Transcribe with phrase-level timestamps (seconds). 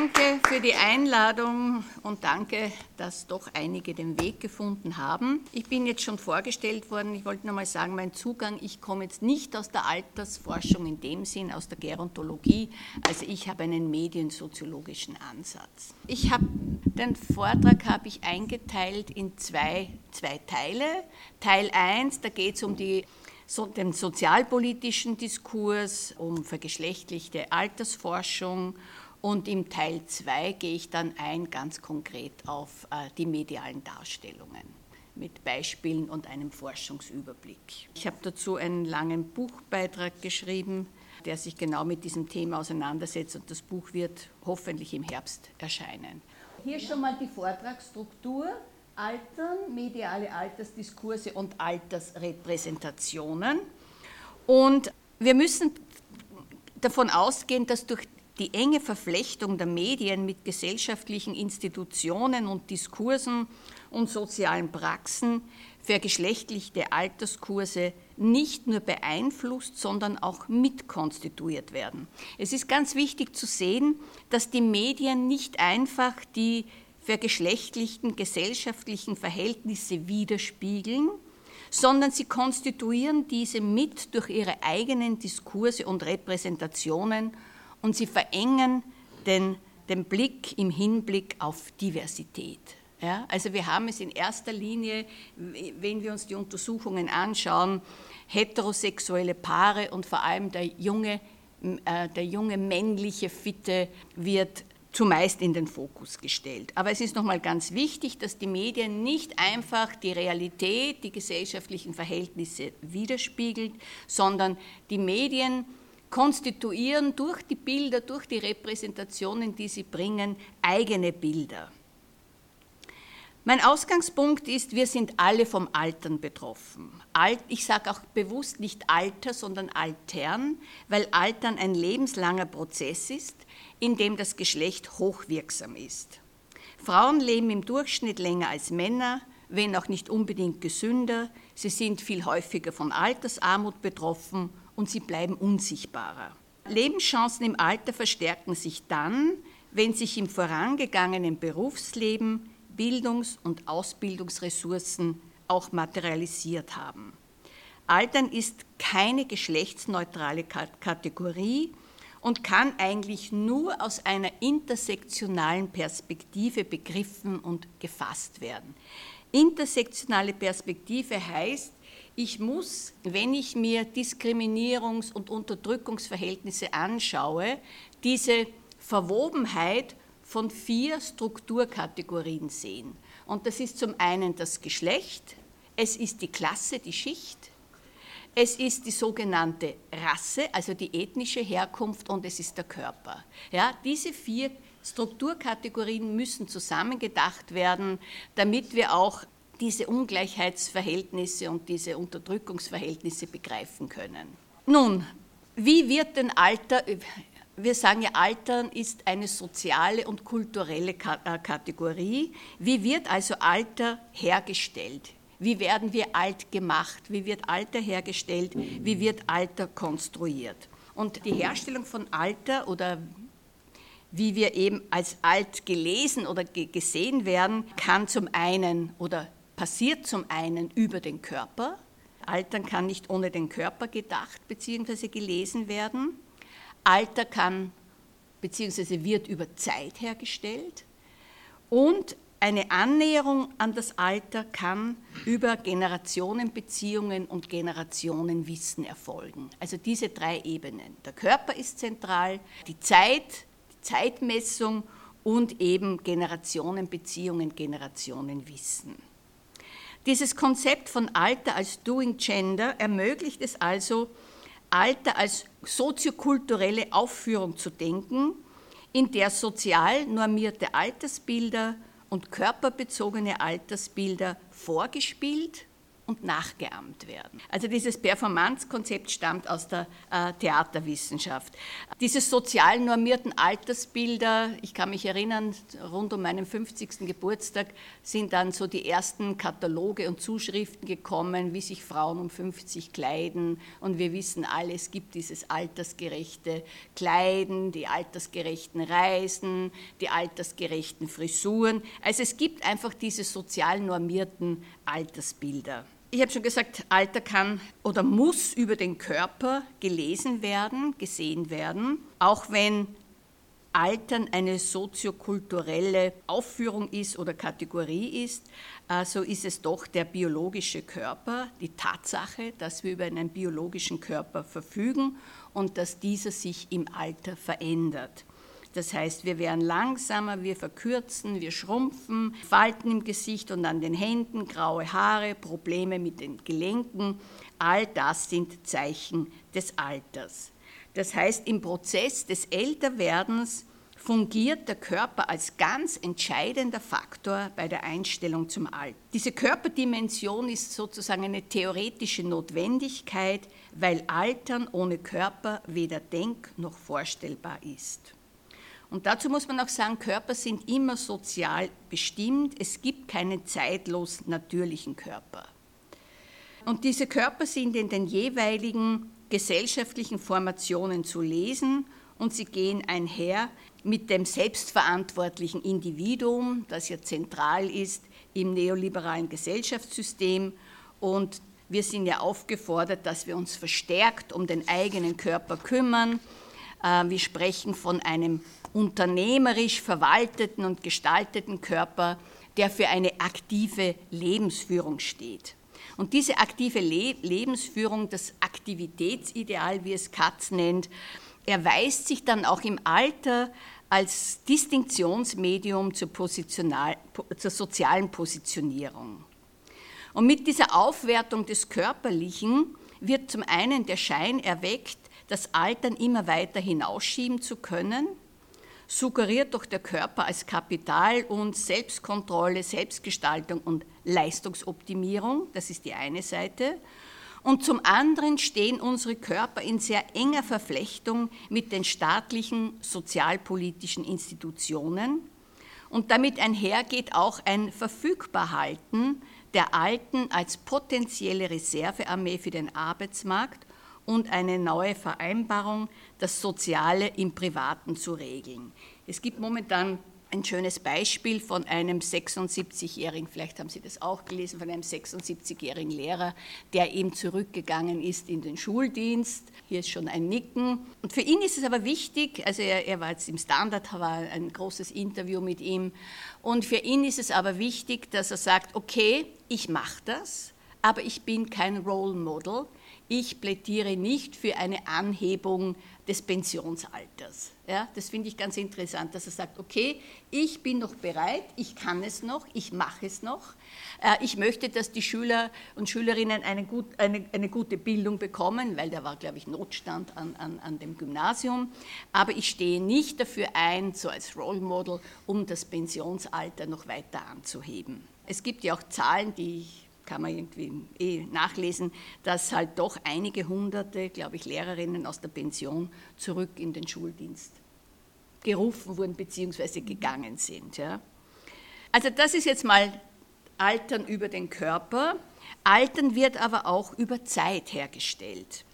[0.00, 5.40] Danke für die Einladung und danke, dass doch einige den Weg gefunden haben.
[5.52, 7.14] Ich bin jetzt schon vorgestellt worden.
[7.14, 11.00] Ich wollte nur mal sagen, mein Zugang, ich komme jetzt nicht aus der Altersforschung in
[11.02, 12.70] dem Sinn, aus der Gerontologie.
[13.06, 15.92] Also ich habe einen mediensoziologischen Ansatz.
[16.06, 20.86] Ich habe den Vortrag habe ich eingeteilt in zwei, zwei Teile.
[21.40, 23.04] Teil 1, da geht es um die
[23.46, 28.76] so, den sozialpolitischen Diskurs, um vergeschlechtlichte Altersforschung
[29.20, 34.80] und im Teil 2 gehe ich dann ein ganz konkret auf äh, die medialen Darstellungen
[35.14, 37.90] mit Beispielen und einem Forschungsüberblick.
[37.94, 40.86] Ich habe dazu einen langen Buchbeitrag geschrieben,
[41.24, 46.22] der sich genau mit diesem Thema auseinandersetzt und das Buch wird hoffentlich im Herbst erscheinen.
[46.64, 48.46] Hier schon mal die Vortragsstruktur.
[48.96, 53.60] Altern, mediale Altersdiskurse und Altersrepräsentationen.
[54.46, 55.72] Und wir müssen
[56.80, 58.06] davon ausgehen, dass durch
[58.40, 63.46] die enge Verflechtung der Medien mit gesellschaftlichen Institutionen und Diskursen
[63.90, 65.42] und sozialen Praxen
[65.82, 72.08] vergeschlechtlichte Alterskurse nicht nur beeinflusst, sondern auch mitkonstituiert werden.
[72.38, 73.96] Es ist ganz wichtig zu sehen,
[74.30, 76.64] dass die Medien nicht einfach die
[77.00, 81.10] vergeschlechtlichten gesellschaftlichen Verhältnisse widerspiegeln,
[81.70, 87.32] sondern sie konstituieren diese mit durch ihre eigenen Diskurse und Repräsentationen
[87.82, 88.82] und sie verengen
[89.26, 89.56] den,
[89.88, 92.60] den Blick im Hinblick auf Diversität.
[93.00, 97.80] Ja, also wir haben es in erster Linie, wenn wir uns die Untersuchungen anschauen,
[98.26, 101.20] heterosexuelle Paare und vor allem der junge,
[101.86, 106.72] äh, der junge männliche Fitte wird zumeist in den Fokus gestellt.
[106.74, 111.94] Aber es ist nochmal ganz wichtig, dass die Medien nicht einfach die Realität, die gesellschaftlichen
[111.94, 114.58] Verhältnisse widerspiegeln, sondern
[114.90, 115.64] die Medien
[116.10, 121.70] konstituieren durch die Bilder, durch die Repräsentationen, die sie bringen, eigene Bilder.
[123.44, 126.90] Mein Ausgangspunkt ist, wir sind alle vom Altern betroffen.
[127.48, 133.36] ich sage auch bewusst nicht Alter, sondern Altern, weil Altern ein lebenslanger Prozess ist,
[133.78, 136.20] in dem das Geschlecht hochwirksam ist.
[136.76, 141.30] Frauen leben im Durchschnitt länger als Männer, wenn auch nicht unbedingt gesünder.
[141.54, 146.34] Sie sind viel häufiger von Altersarmut betroffen und sie bleiben unsichtbarer.
[146.66, 149.34] Lebenschancen im Alter verstärken sich dann,
[149.72, 157.12] wenn sich im vorangegangenen Berufsleben Bildungs- und Ausbildungsressourcen auch materialisiert haben.
[157.86, 161.74] Altern ist keine geschlechtsneutrale Kategorie
[162.22, 168.74] und kann eigentlich nur aus einer intersektionalen Perspektive begriffen und gefasst werden.
[169.30, 171.74] Intersektionale Perspektive heißt,
[172.16, 177.58] ich muss, wenn ich mir Diskriminierungs- und Unterdrückungsverhältnisse anschaue,
[178.04, 178.46] diese
[178.78, 182.96] Verwobenheit von vier Strukturkategorien sehen.
[183.26, 185.36] Und das ist zum einen das Geschlecht,
[185.76, 187.50] es ist die Klasse, die Schicht,
[188.34, 193.24] es ist die sogenannte Rasse, also die ethnische Herkunft und es ist der Körper.
[193.50, 194.50] Ja, diese vier
[194.84, 197.98] Strukturkategorien müssen zusammengedacht werden,
[198.34, 199.24] damit wir auch
[199.60, 204.28] diese Ungleichheitsverhältnisse und diese Unterdrückungsverhältnisse begreifen können.
[204.66, 205.06] Nun,
[205.56, 206.84] wie wird denn Alter
[207.62, 212.32] wir sagen ja, Altern ist eine soziale und kulturelle äh, Kategorie.
[212.58, 215.10] Wie wird also Alter hergestellt?
[215.38, 217.02] Wie werden wir alt gemacht?
[217.08, 218.52] Wie wird Alter hergestellt?
[218.54, 220.68] Wie wird Alter konstruiert?
[220.94, 222.98] Und die Herstellung von Alter oder
[224.12, 229.28] wie wir eben als alt gelesen oder gesehen werden, kann zum einen oder
[229.60, 231.78] passiert zum einen über den Körper.
[232.24, 235.08] Altern kann nicht ohne den Körper gedacht bzw.
[235.08, 236.18] gelesen werden.
[236.82, 237.70] Alter kann
[238.40, 239.04] bzw.
[239.04, 240.86] wird über Zeit hergestellt
[241.68, 249.50] und eine Annäherung an das Alter kann über Generationenbeziehungen und Generationenwissen erfolgen.
[249.60, 250.96] Also diese drei Ebenen.
[251.04, 253.44] Der Körper ist zentral, die Zeit,
[253.74, 254.84] die Zeitmessung
[255.22, 259.09] und eben Generationenbeziehungen, Generationenwissen.
[260.06, 264.10] Dieses Konzept von Alter als Doing Gender ermöglicht es also,
[264.70, 268.34] Alter als soziokulturelle Aufführung zu denken,
[268.92, 271.76] in der sozial normierte Altersbilder
[272.08, 275.66] und körperbezogene Altersbilder vorgespielt
[276.10, 277.40] und nachgeahmt werden.
[277.50, 281.56] Also dieses Performance-Konzept stammt aus der äh, Theaterwissenschaft.
[282.00, 285.54] Diese sozial normierten Altersbilder, ich kann mich erinnern,
[285.92, 287.06] rund um meinen 50.
[287.06, 287.68] Geburtstag
[288.02, 293.60] sind dann so die ersten Kataloge und Zuschriften gekommen, wie sich Frauen um 50 kleiden.
[293.78, 296.64] Und wir wissen alle, es gibt dieses altersgerechte
[296.96, 299.70] Kleiden, die altersgerechten Reisen,
[300.00, 301.82] die altersgerechten Frisuren.
[302.02, 305.84] Also es gibt einfach diese sozial normierten Altersbilder.
[306.12, 311.98] Ich habe schon gesagt, Alter kann oder muss über den Körper gelesen werden, gesehen werden,
[312.18, 312.88] auch wenn
[313.72, 318.50] Altern eine soziokulturelle Aufführung ist oder Kategorie ist,
[318.88, 324.00] äh, so ist es doch der biologische Körper, die Tatsache, dass wir über einen biologischen
[324.00, 325.16] Körper verfügen
[325.54, 328.24] und dass dieser sich im Alter verändert.
[328.72, 333.94] Das heißt, wir werden langsamer, wir verkürzen, wir schrumpfen, Falten im Gesicht und an den
[333.94, 337.18] Händen, graue Haare, Probleme mit den Gelenken.
[337.58, 340.52] All das sind Zeichen des Alters.
[340.94, 347.84] Das heißt, im Prozess des Älterwerdens fungiert der Körper als ganz entscheidender Faktor bei der
[347.84, 348.96] Einstellung zum Alter.
[349.12, 353.42] Diese Körperdimension ist sozusagen eine theoretische Notwendigkeit,
[353.74, 358.14] weil Altern ohne Körper weder denk- noch vorstellbar ist.
[358.90, 362.60] Und dazu muss man auch sagen, Körper sind immer sozial bestimmt.
[362.60, 365.46] Es gibt keinen zeitlos natürlichen Körper.
[366.66, 371.86] Und diese Körper sind in den jeweiligen gesellschaftlichen Formationen zu lesen
[372.18, 373.48] und sie gehen einher
[373.82, 378.04] mit dem selbstverantwortlichen Individuum, das ja zentral ist
[378.34, 380.52] im neoliberalen Gesellschaftssystem.
[380.98, 386.20] Und wir sind ja aufgefordert, dass wir uns verstärkt um den eigenen Körper kümmern.
[386.82, 388.40] Äh, wir sprechen von einem
[388.72, 392.18] unternehmerisch verwalteten und gestalteten Körper,
[392.56, 395.54] der für eine aktive Lebensführung steht.
[395.96, 400.88] Und diese aktive Le Lebensführung, das Aktivitätsideal, wie es Katz nennt,
[401.46, 403.50] erweist sich dann auch im Alter
[403.88, 409.24] als Distinktionsmedium zur, zur sozialen Positionierung.
[410.12, 414.98] Und mit dieser Aufwertung des Körperlichen wird zum einen der Schein erweckt,
[415.30, 418.08] das Altern immer weiter hinausschieben zu können
[418.90, 426.22] suggeriert doch der Körper als Kapital und Selbstkontrolle, Selbstgestaltung und Leistungsoptimierung, das ist die eine
[426.22, 426.76] Seite.
[427.44, 435.20] Und zum anderen stehen unsere Körper in sehr enger Verflechtung mit den staatlichen sozialpolitischen Institutionen.
[435.88, 439.22] Und damit einhergeht auch ein Verfügbarhalten
[439.54, 443.66] der Alten als potenzielle Reservearmee für den Arbeitsmarkt
[444.10, 448.72] und eine neue Vereinbarung, das Soziale im Privaten zu regeln.
[449.06, 450.00] Es gibt momentan
[450.32, 455.92] ein schönes Beispiel von einem 76-jährigen, vielleicht haben Sie das auch gelesen, von einem 76-jährigen
[455.92, 456.34] Lehrer,
[456.72, 459.44] der eben zurückgegangen ist in den Schuldienst.
[459.68, 460.86] Hier ist schon ein Nicken.
[461.02, 464.18] Und für ihn ist es aber wichtig, also er, er war jetzt im Standard, war
[464.18, 465.92] ein großes Interview mit ihm.
[466.42, 470.52] Und für ihn ist es aber wichtig, dass er sagt, okay, ich mache das,
[470.82, 472.66] aber ich bin kein Role Model
[473.10, 475.74] ich plädiere nicht für eine Anhebung
[476.06, 477.50] des Pensionsalters.
[477.66, 481.74] Ja, das finde ich ganz interessant, dass er sagt, okay, ich bin noch bereit, ich
[481.74, 483.54] kann es noch, ich mache es noch.
[484.00, 488.76] Äh, ich möchte, dass die Schüler und Schülerinnen eine, gut, eine, eine gute Bildung bekommen,
[488.76, 491.72] weil da war, glaube ich, Notstand an, an, an dem Gymnasium.
[492.12, 497.26] Aber ich stehe nicht dafür ein, so als Role Model, um das Pensionsalter noch weiter
[497.26, 498.06] anzuheben.
[498.26, 501.92] Es gibt ja auch Zahlen, die ich kann man irgendwie eh nachlesen,
[502.24, 507.52] dass halt doch einige hunderte, glaube ich, Lehrerinnen aus der Pension zurück in den Schuldienst
[508.42, 509.82] gerufen wurden bzw.
[509.82, 510.78] gegangen sind.
[510.78, 511.00] Ja.
[511.92, 512.92] Also das ist jetzt mal
[513.56, 515.14] Altern über den Körper.
[515.62, 518.64] Altern wird aber auch über Zeit hergestellt.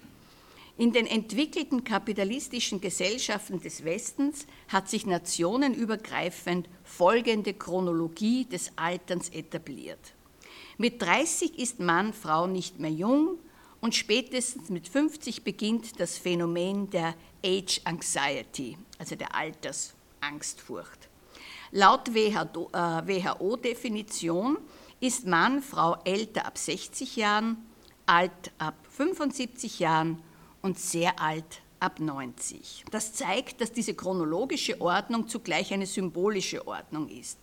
[0.78, 10.16] In den entwickelten kapitalistischen Gesellschaften des Westens hat sich nationenübergreifend folgende Chronologie des Alterns etabliert.
[10.78, 13.38] Mit 30 ist Mann, Frau nicht mehr jung
[13.80, 21.09] und spätestens mit 50 beginnt das Phänomen der Age Anxiety, also der Altersangstfurcht.
[21.73, 24.59] Laut WHO-Definition
[25.00, 27.56] äh, ist Mann, Frau älter ab 60 Jahren,
[28.04, 30.23] alt ab 75 Jahren
[30.61, 32.85] und sehr alt ab 90.
[32.90, 37.38] Das zeigt, dass diese chronologische Ordnung zugleich eine symbolische Ordnung ist.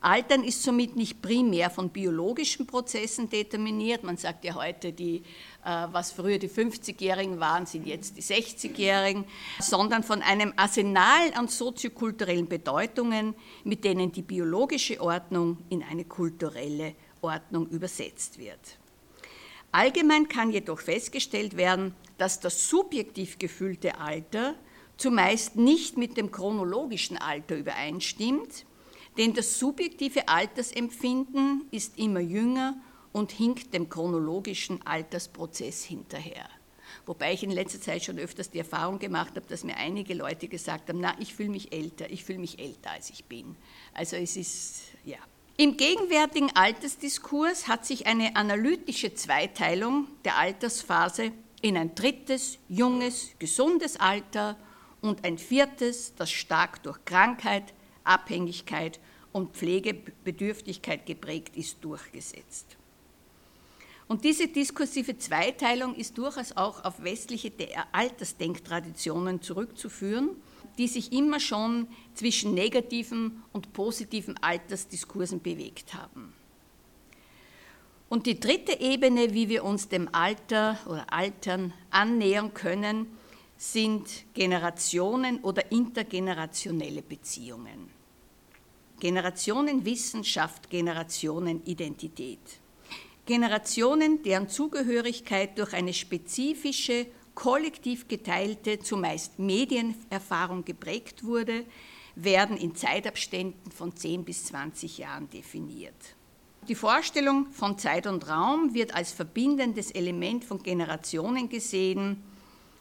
[0.00, 4.04] Altern ist somit nicht primär von biologischen Prozessen determiniert.
[4.04, 5.22] Man sagt ja heute, die,
[5.64, 9.24] äh, was früher die 50-Jährigen waren, sind jetzt die 60-Jährigen,
[9.58, 16.94] sondern von einem Arsenal an soziokulturellen Bedeutungen, mit denen die biologische Ordnung in eine kulturelle
[17.20, 18.78] Ordnung übersetzt wird.
[19.72, 24.54] Allgemein kann jedoch festgestellt werden, dass das subjektiv gefühlte Alter
[24.96, 28.64] zumeist nicht mit dem chronologischen Alter übereinstimmt,
[29.18, 32.80] denn das subjektive Altersempfinden ist immer jünger
[33.12, 36.48] und hinkt dem chronologischen Altersprozess hinterher.
[37.04, 40.48] Wobei ich in letzter Zeit schon öfters die Erfahrung gemacht habe, dass mir einige Leute
[40.48, 43.56] gesagt haben, na, ich fühle mich älter, ich fühle mich älter, als ich bin.
[43.92, 45.18] Also es ist, ja.
[45.56, 53.98] Im gegenwärtigen Altersdiskurs hat sich eine analytische Zweiteilung der Altersphase in ein drittes, junges, gesundes
[53.98, 54.56] Alter
[55.00, 59.00] und ein viertes, das stark durch Krankheit, Abhängigkeit
[59.38, 62.76] und Pflegebedürftigkeit geprägt ist, durchgesetzt.
[64.08, 67.52] Und diese diskursive Zweiteilung ist durchaus auch auf westliche
[67.92, 70.30] Altersdenktraditionen zurückzuführen,
[70.78, 76.32] die sich immer schon zwischen negativen und positiven Altersdiskursen bewegt haben.
[78.08, 83.06] Und die dritte Ebene, wie wir uns dem Alter oder Altern annähern können,
[83.58, 87.97] sind Generationen oder intergenerationelle Beziehungen.
[89.00, 92.60] Generationenwissenschaft, Generationenidentität.
[93.26, 101.64] Generationen, deren Zugehörigkeit durch eine spezifische, kollektiv geteilte, zumeist Medienerfahrung geprägt wurde,
[102.16, 106.16] werden in Zeitabständen von 10 bis 20 Jahren definiert.
[106.66, 112.22] Die Vorstellung von Zeit und Raum wird als verbindendes Element von Generationen gesehen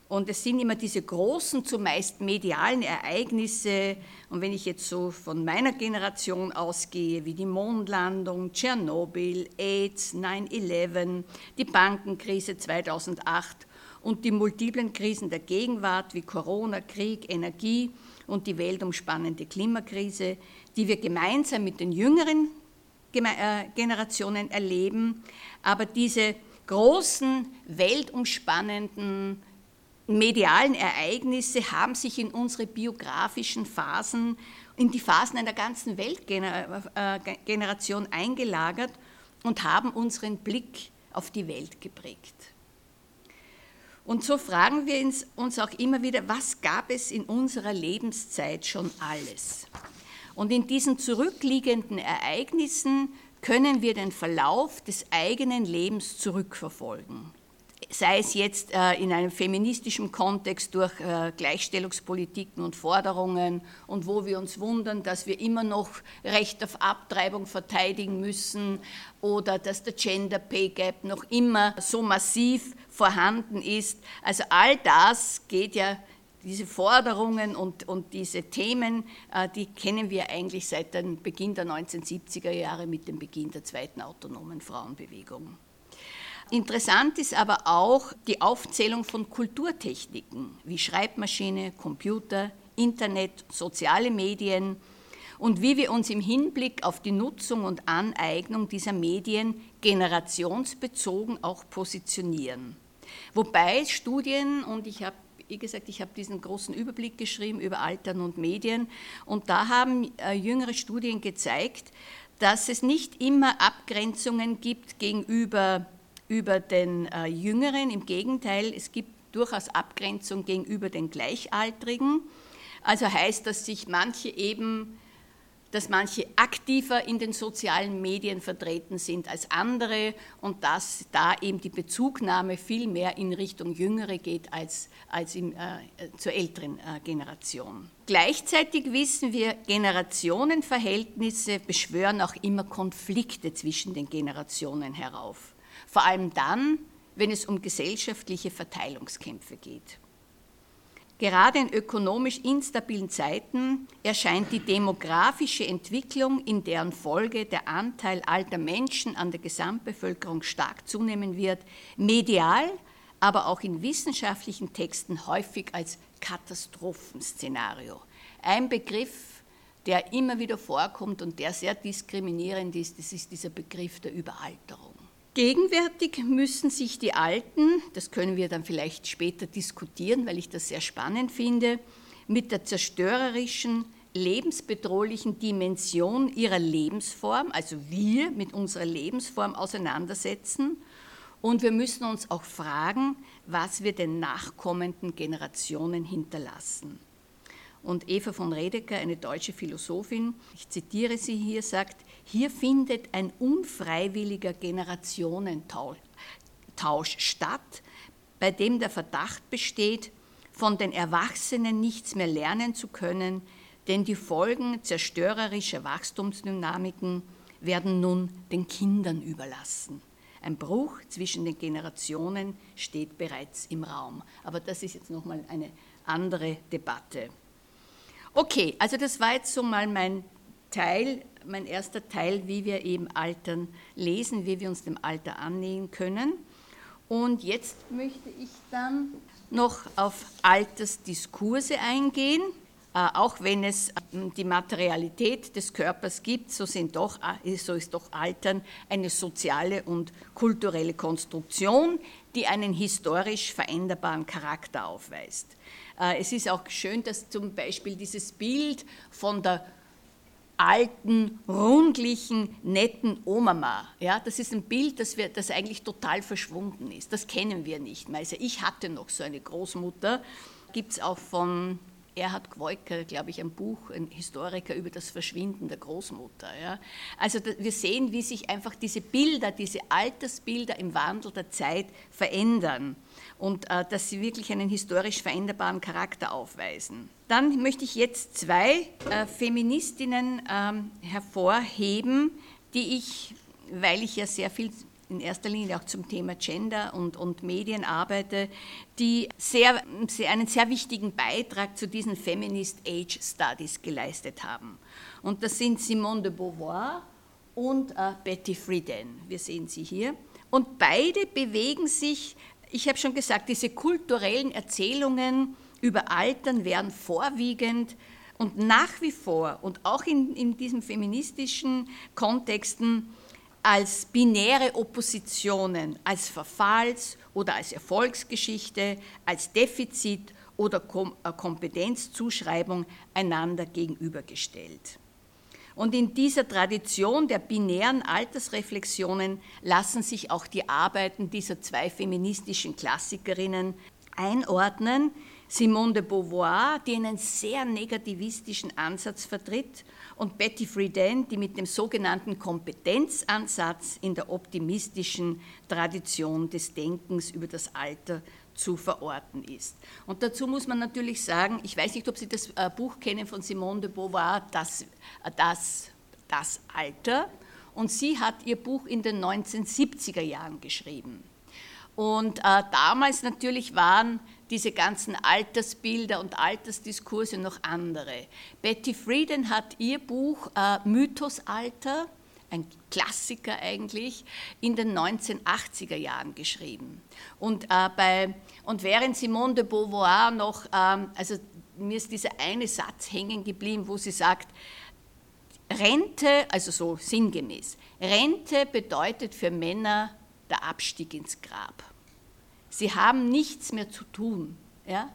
[0.09, 3.97] und es sind immer diese großen, zumeist medialen Ereignisse.
[4.29, 11.23] Und wenn ich jetzt so von meiner Generation ausgehe, wie die Mondlandung, Tschernobyl, AIDS, 9-11,
[11.57, 13.67] die Bankenkrise 2008
[14.01, 17.91] und die multiplen Krisen der Gegenwart wie Corona, Krieg, Energie
[18.27, 20.37] und die weltumspannende Klimakrise,
[20.77, 22.49] die wir gemeinsam mit den jüngeren
[23.13, 25.21] äh, Generationen erleben.
[25.63, 26.35] Aber diese
[26.65, 29.41] großen, weltumspannenden
[30.07, 34.37] medialen Ereignisse haben sich in unsere biografischen Phasen,
[34.77, 38.93] in die Phasen einer ganzen Weltgeneration äh, eingelagert
[39.43, 42.35] und haben unseren Blick auf die Welt geprägt.
[44.05, 48.89] Und so fragen wir uns auch immer wieder, was gab es in unserer Lebenszeit schon
[48.99, 49.67] alles?
[50.33, 53.09] Und in diesen zurückliegenden Ereignissen
[53.41, 57.33] können wir den Verlauf des eigenen Lebens zurückverfolgen
[57.89, 64.25] sei es jetzt äh, in einem feministischen Kontext durch äh, Gleichstellungspolitiken und Forderungen und wo
[64.25, 65.89] wir uns wundern, dass wir immer noch
[66.23, 68.79] Recht auf Abtreibung verteidigen müssen
[69.21, 73.99] oder dass der Gender Pay Gap noch immer so massiv vorhanden ist.
[74.21, 75.97] Also all das geht ja
[76.43, 79.03] diese Forderungen und, und diese Themen,
[79.33, 83.63] äh, die kennen wir eigentlich seit dem Beginn der 1970er Jahre mit dem Beginn der
[83.63, 85.57] zweiten autonomen Frauenbewegung.
[86.51, 94.77] Interessant ist aber auch die Aufzählung von Kulturtechniken wie Schreibmaschine, Computer, Internet, soziale Medien
[95.39, 101.69] und wie wir uns im Hinblick auf die Nutzung und Aneignung dieser Medien generationsbezogen auch
[101.69, 102.77] positionieren.
[103.33, 105.15] Wobei Studien, und ich habe
[105.49, 108.89] wie gesagt, ich habe diesen großen Überblick geschrieben über Altern und Medien
[109.25, 111.93] und da haben äh, jüngere Studien gezeigt,
[112.39, 115.85] dass es nicht immer Abgrenzungen gibt gegenüber
[116.27, 117.89] über den äh, Jüngeren.
[117.89, 122.21] Im Gegenteil, es gibt durchaus Abgrenzung gegenüber den Gleichaltrigen.
[122.83, 124.97] Also heißt, dass sich manche eben,
[125.71, 131.59] dass manche aktiver in den sozialen Medien vertreten sind als andere und dass da eben
[131.59, 135.79] die Bezugnahme viel mehr in Richtung Jüngere geht als, als im, äh,
[136.17, 137.89] zur älteren äh, Generation.
[138.05, 145.53] Gleichzeitig wissen wir, Generationenverhältnisse beschwören auch immer Konflikte zwischen den Generationen herauf
[145.87, 146.77] vor allem dann,
[147.15, 149.97] wenn es um gesellschaftliche Verteilungskämpfe geht.
[151.19, 158.59] Gerade in ökonomisch instabilen Zeiten erscheint die demografische Entwicklung, in deren Folge der Anteil alter
[158.59, 161.59] Menschen an der Gesamtbevölkerung stark zunehmen wird,
[161.95, 162.69] medial,
[163.19, 167.99] aber auch in wissenschaftlichen Texten häufig als Katastrophenszenario.
[168.43, 169.41] Ein Begriff,
[169.87, 174.96] der immer wieder vorkommt und der sehr diskriminierend ist, das ist dieser Begriff der Überalterung.
[175.37, 180.69] Gegenwärtig müssen sich die Alten, das können wir dann vielleicht später diskutieren, weil ich das
[180.69, 181.77] sehr spannend finde,
[182.27, 190.77] mit der zerstörerischen, lebensbedrohlichen Dimension ihrer Lebensform, also wir mit unserer Lebensform auseinandersetzen.
[191.39, 193.15] Und wir müssen uns auch fragen,
[193.45, 196.99] was wir den nachkommenden Generationen hinterlassen.
[197.83, 203.31] Und Eva von Redeker, eine deutsche Philosophin, ich zitiere sie hier, sagt, hier findet ein
[203.39, 205.97] unfreiwilliger Generationentausch
[207.17, 207.81] statt,
[208.39, 210.11] bei dem der Verdacht besteht,
[210.51, 213.41] von den Erwachsenen nichts mehr lernen zu können,
[213.87, 217.21] denn die Folgen zerstörerischer Wachstumsdynamiken
[217.61, 220.01] werden nun den Kindern überlassen.
[220.41, 224.23] Ein Bruch zwischen den Generationen steht bereits im Raum.
[224.43, 225.71] Aber das ist jetzt nochmal eine
[226.05, 227.29] andere Debatte.
[228.37, 230.23] Okay, also das war jetzt so mal mein
[230.69, 235.89] Teil, mein erster Teil, wie wir eben Altern lesen, wie wir uns dem Alter annähern
[235.89, 236.33] können.
[237.09, 239.07] Und jetzt möchte ich dann
[239.49, 242.43] noch auf Altersdiskurse eingehen.
[242.93, 247.95] Äh, auch wenn es ähm, die Materialität des Körpers gibt, so, doch, äh, so ist
[247.95, 251.97] doch Altern eine soziale und kulturelle Konstruktion,
[252.35, 255.56] die einen historisch veränderbaren Charakter aufweist.
[255.99, 259.65] Äh, es ist auch schön, dass zum Beispiel dieses Bild von der
[260.57, 263.87] alten, rundlichen, netten Omama.
[263.99, 267.13] Ja, das ist ein Bild, das, wir, das eigentlich total verschwunden ist.
[267.13, 268.19] Das kennen wir nicht mehr.
[268.19, 270.21] Also ich hatte noch so eine Großmutter,
[270.73, 271.79] gibt es auch von
[272.15, 276.47] Erhard Gwoiker, glaube ich, ein Buch, ein Historiker über das Verschwinden der Großmutter.
[276.59, 276.79] Ja.
[277.19, 282.95] Also wir sehen, wie sich einfach diese Bilder, diese Altersbilder im Wandel der Zeit verändern
[283.39, 287.09] und äh, dass sie wirklich einen historisch veränderbaren Charakter aufweisen.
[287.27, 292.31] Dann möchte ich jetzt zwei äh, Feministinnen ähm, hervorheben,
[292.73, 293.35] die ich,
[293.71, 294.71] weil ich ja sehr viel
[295.09, 298.49] in erster Linie auch zum Thema Gender und, und Medien arbeite,
[298.99, 304.77] die sehr, sehr, einen sehr wichtigen Beitrag zu diesen Feminist Age Studies geleistet haben.
[305.21, 307.03] Und das sind Simone de Beauvoir
[307.55, 309.21] und äh, Betty Friedan.
[309.27, 310.13] Wir sehen sie hier.
[310.49, 312.35] Und beide bewegen sich,
[312.71, 317.95] ich habe schon gesagt, diese kulturellen Erzählungen über Altern werden vorwiegend
[318.37, 323.13] und nach wie vor und auch in, in diesen feministischen Kontexten
[323.63, 330.81] als binäre Oppositionen, als Verfalls- oder als Erfolgsgeschichte, als Defizit- oder
[331.23, 334.99] äh, Kompetenzzuschreibung einander gegenübergestellt.
[335.77, 342.75] Und in dieser Tradition der binären Altersreflexionen lassen sich auch die Arbeiten dieser zwei feministischen
[342.75, 343.75] Klassikerinnen
[344.15, 345.11] einordnen.
[345.47, 351.67] Simone de Beauvoir, die einen sehr negativistischen Ansatz vertritt und Betty Friedan, die mit dem
[351.67, 358.23] sogenannten Kompetenzansatz in der optimistischen Tradition des Denkens über das Alter
[358.57, 359.77] zu verorten ist.
[360.05, 363.27] Und dazu muss man natürlich sagen, ich weiß nicht, ob Sie das äh, Buch kennen
[363.27, 364.85] von Simone de Beauvoir, das, äh,
[365.35, 365.91] das,
[366.27, 367.29] das Alter.
[367.75, 371.23] Und sie hat ihr Buch in den 1970er Jahren geschrieben.
[371.95, 378.27] Und äh, damals natürlich waren diese ganzen Altersbilder und Altersdiskurse noch andere.
[378.61, 382.07] Betty Friedan hat ihr Buch äh, Mythosalter,
[382.49, 384.23] ein Klassiker eigentlich,
[384.61, 387.01] in den 1980er Jahren geschrieben.
[387.39, 388.33] Und, äh, bei,
[388.63, 391.37] und während Simone de Beauvoir noch, ähm, also
[391.77, 394.47] mir ist dieser eine Satz hängen geblieben, wo sie sagt,
[395.69, 400.15] Rente, also so sinngemäß, Rente bedeutet für Männer
[400.49, 401.83] der Abstieg ins Grab.
[402.69, 404.57] Sie haben nichts mehr zu tun.
[404.85, 405.09] Ja?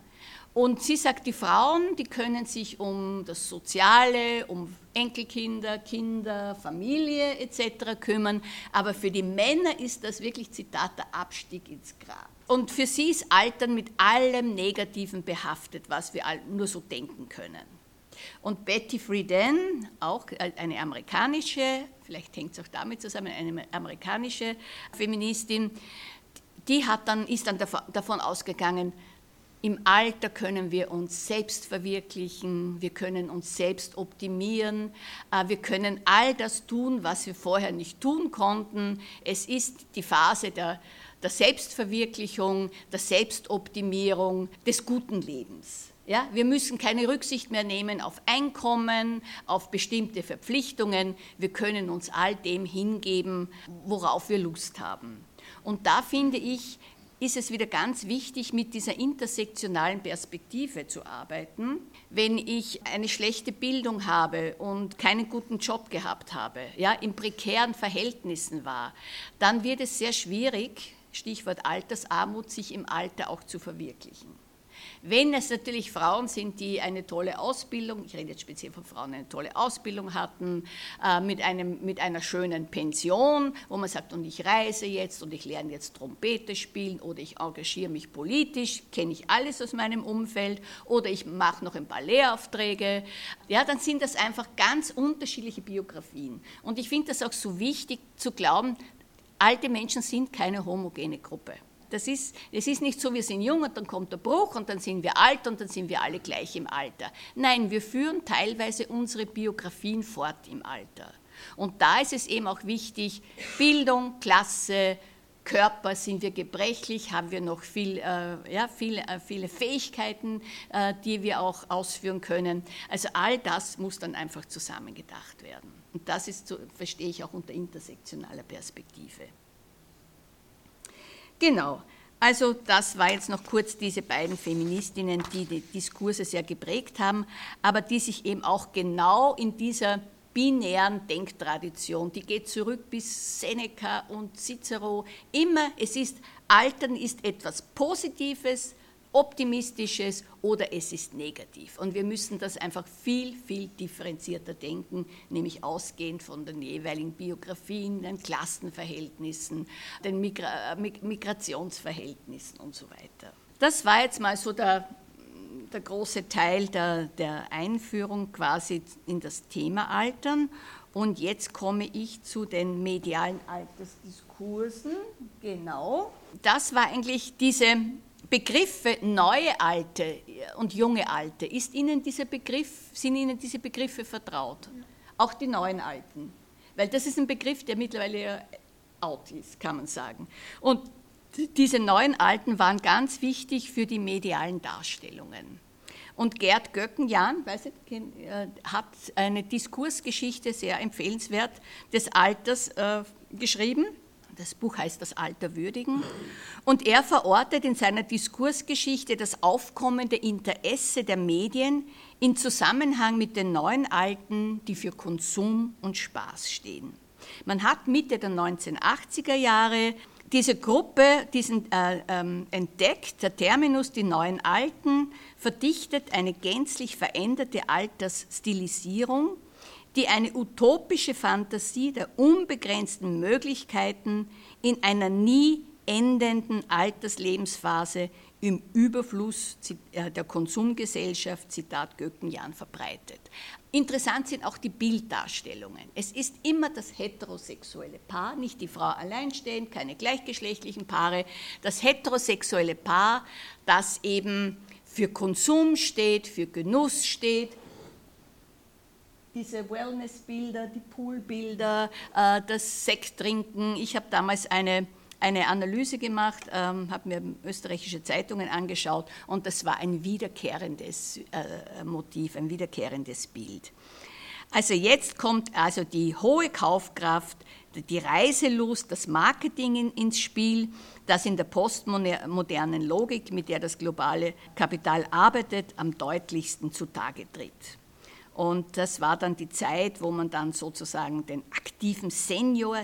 [0.54, 7.38] Und sie sagt, die Frauen, die können sich um das Soziale, um Enkelkinder, Kinder, Familie
[7.38, 7.98] etc.
[7.98, 12.28] kümmern, aber für die Männer ist das wirklich, Zitat, der Abstieg ins Grab.
[12.48, 17.82] Und für sie ist Altern mit allem Negativen behaftet, was wir nur so denken können.
[18.42, 24.56] Und Betty Friedan, auch eine amerikanische, vielleicht hängt es auch damit zusammen, eine amerikanische
[24.92, 25.70] Feministin,
[26.68, 28.92] die hat dann, ist dann davon ausgegangen,
[29.62, 34.92] im Alter können wir uns selbst verwirklichen, wir können uns selbst optimieren,
[35.30, 39.00] äh, wir können all das tun, was wir vorher nicht tun konnten.
[39.24, 40.80] Es ist die Phase der,
[41.22, 45.92] der Selbstverwirklichung, der Selbstoptimierung, des guten Lebens.
[46.04, 51.14] Ja, wir müssen keine Rücksicht mehr nehmen auf Einkommen, auf bestimmte Verpflichtungen.
[51.38, 53.48] Wir können uns all dem hingeben,
[53.84, 55.24] worauf wir Lust haben.
[55.62, 56.80] Und da finde ich,
[57.22, 61.78] ist es wieder ganz wichtig, mit dieser intersektionalen Perspektive zu arbeiten.
[62.10, 67.74] Wenn ich eine schlechte Bildung habe und keinen guten Job gehabt habe, ja, in prekären
[67.74, 68.92] Verhältnissen war,
[69.38, 74.41] dann wird es sehr schwierig, Stichwort Altersarmut, sich im Alter auch zu verwirklichen.
[75.04, 79.12] Wenn es natürlich Frauen sind, die eine tolle Ausbildung, ich rede jetzt speziell von Frauen,
[79.12, 80.62] eine tolle Ausbildung hatten,
[81.04, 85.34] äh, mit, einem, mit einer schönen Pension, wo man sagt, und ich reise jetzt und
[85.34, 90.04] ich lerne jetzt Trompete spielen oder ich engagiere mich politisch, kenne ich alles aus meinem
[90.04, 93.02] Umfeld oder ich mache noch ein paar Lehraufträge,
[93.48, 96.40] ja, dann sind das einfach ganz unterschiedliche Biografien.
[96.62, 98.76] Und ich finde das auch so wichtig zu glauben,
[99.40, 101.54] alte Menschen sind keine homogene Gruppe.
[101.92, 104.68] Das ist, es ist nicht so, wir sind jung und dann kommt der Bruch und
[104.68, 107.12] dann sind wir alt und dann sind wir alle gleich im Alter.
[107.34, 111.12] Nein, wir führen teilweise unsere Biografien fort im Alter.
[111.56, 113.22] Und da ist es eben auch wichtig,
[113.58, 114.96] Bildung, Klasse,
[115.44, 120.94] Körper sind wir gebrechlich, haben wir noch viel, äh, ja, viel, äh, viele Fähigkeiten, äh,
[121.04, 122.62] die wir auch ausführen können.
[122.88, 125.72] Also all das muss dann einfach zusammengedacht werden.
[125.92, 129.24] Und das ist, verstehe ich auch unter intersektionaler Perspektive.
[131.42, 131.82] Genau.
[132.20, 137.26] Also das war jetzt noch kurz diese beiden Feministinnen, die die Diskurse sehr geprägt haben,
[137.62, 139.98] aber die sich eben auch genau in dieser
[140.32, 142.12] binären Denktradition.
[142.12, 145.04] Die geht zurück bis Seneca und Cicero.
[145.32, 148.76] Immer, es ist, Altern ist etwas Positives,
[149.12, 151.78] Optimistisches oder es ist negativ.
[151.78, 158.02] Und wir müssen das einfach viel, viel differenzierter denken, nämlich ausgehend von den jeweiligen Biografien,
[158.02, 159.66] den Klassenverhältnissen,
[160.04, 163.32] den Migra Migrationsverhältnissen und so weiter.
[163.58, 164.88] Das war jetzt mal so der
[165.72, 170.50] der große Teil der, der Einführung quasi in das Thema Altern.
[170.92, 174.92] Und jetzt komme ich zu den medialen Altersdiskursen.
[175.40, 176.12] Genau.
[176.42, 177.76] Das war eigentlich diese
[178.32, 180.22] Begriffe neue Alte
[180.56, 181.44] und junge Alte.
[181.44, 184.70] Ist Ihnen dieser Begriff, sind Ihnen diese Begriffe vertraut?
[185.18, 186.32] Auch die neuen Alten.
[186.74, 188.46] Weil das ist ein Begriff, der mittlerweile
[189.02, 190.26] out ist, kann man sagen.
[190.62, 190.80] Und
[191.58, 195.60] diese neuen Alten waren ganz wichtig für die medialen Darstellungen.
[196.16, 201.52] Und Gerd Göckenjan äh, hat eine Diskursgeschichte, sehr empfehlenswert,
[201.92, 203.84] des Alters äh, geschrieben.
[204.36, 206.02] Das Buch heißt Das Alter würdigen.
[206.64, 211.84] Und er verortet in seiner Diskursgeschichte das aufkommende Interesse der Medien
[212.18, 216.94] in Zusammenhang mit den neuen Alten, die für Konsum und Spaß stehen.
[217.44, 219.94] Man hat Mitte der 1980er Jahre
[220.32, 227.68] diese Gruppe diesen, äh, ähm, entdeckt, der Terminus, die neuen Alten, verdichtet eine gänzlich veränderte
[227.68, 229.36] Altersstilisierung,
[229.96, 234.28] die eine utopische Fantasie der unbegrenzten Möglichkeiten
[234.62, 239.56] in einer nie endenden Alterslebensphase im Überfluss
[239.92, 243.20] äh, der Konsumgesellschaft, Zitat Göckenjan, verbreitet.
[243.70, 245.88] Interessant sind auch die Bilddarstellungen.
[245.94, 251.24] Es ist immer das heterosexuelle Paar, nicht die Frau alleinstehend, keine gleichgeschlechtlichen Paare,
[251.62, 253.24] das heterosexuelle Paar,
[253.64, 257.56] das eben für Konsum steht, für Genuss steht,
[259.34, 263.76] diese Wellnessbilder, die Poolbilder, äh, das Sekttrinken.
[263.76, 264.86] Ich habe damals eine
[265.22, 271.84] eine Analyse gemacht, ähm, habe mir österreichische Zeitungen angeschaut und das war ein wiederkehrendes äh,
[271.84, 273.72] Motiv, ein wiederkehrendes Bild.
[274.50, 277.38] Also jetzt kommt also die hohe Kaufkraft,
[277.88, 280.68] die Reiselust, das Marketing ins Spiel,
[281.06, 287.78] das in der postmodernen Logik, mit der das globale Kapital arbeitet, am deutlichsten zutage tritt.
[288.34, 292.78] Und das war dann die Zeit, wo man dann sozusagen den aktiven Senior,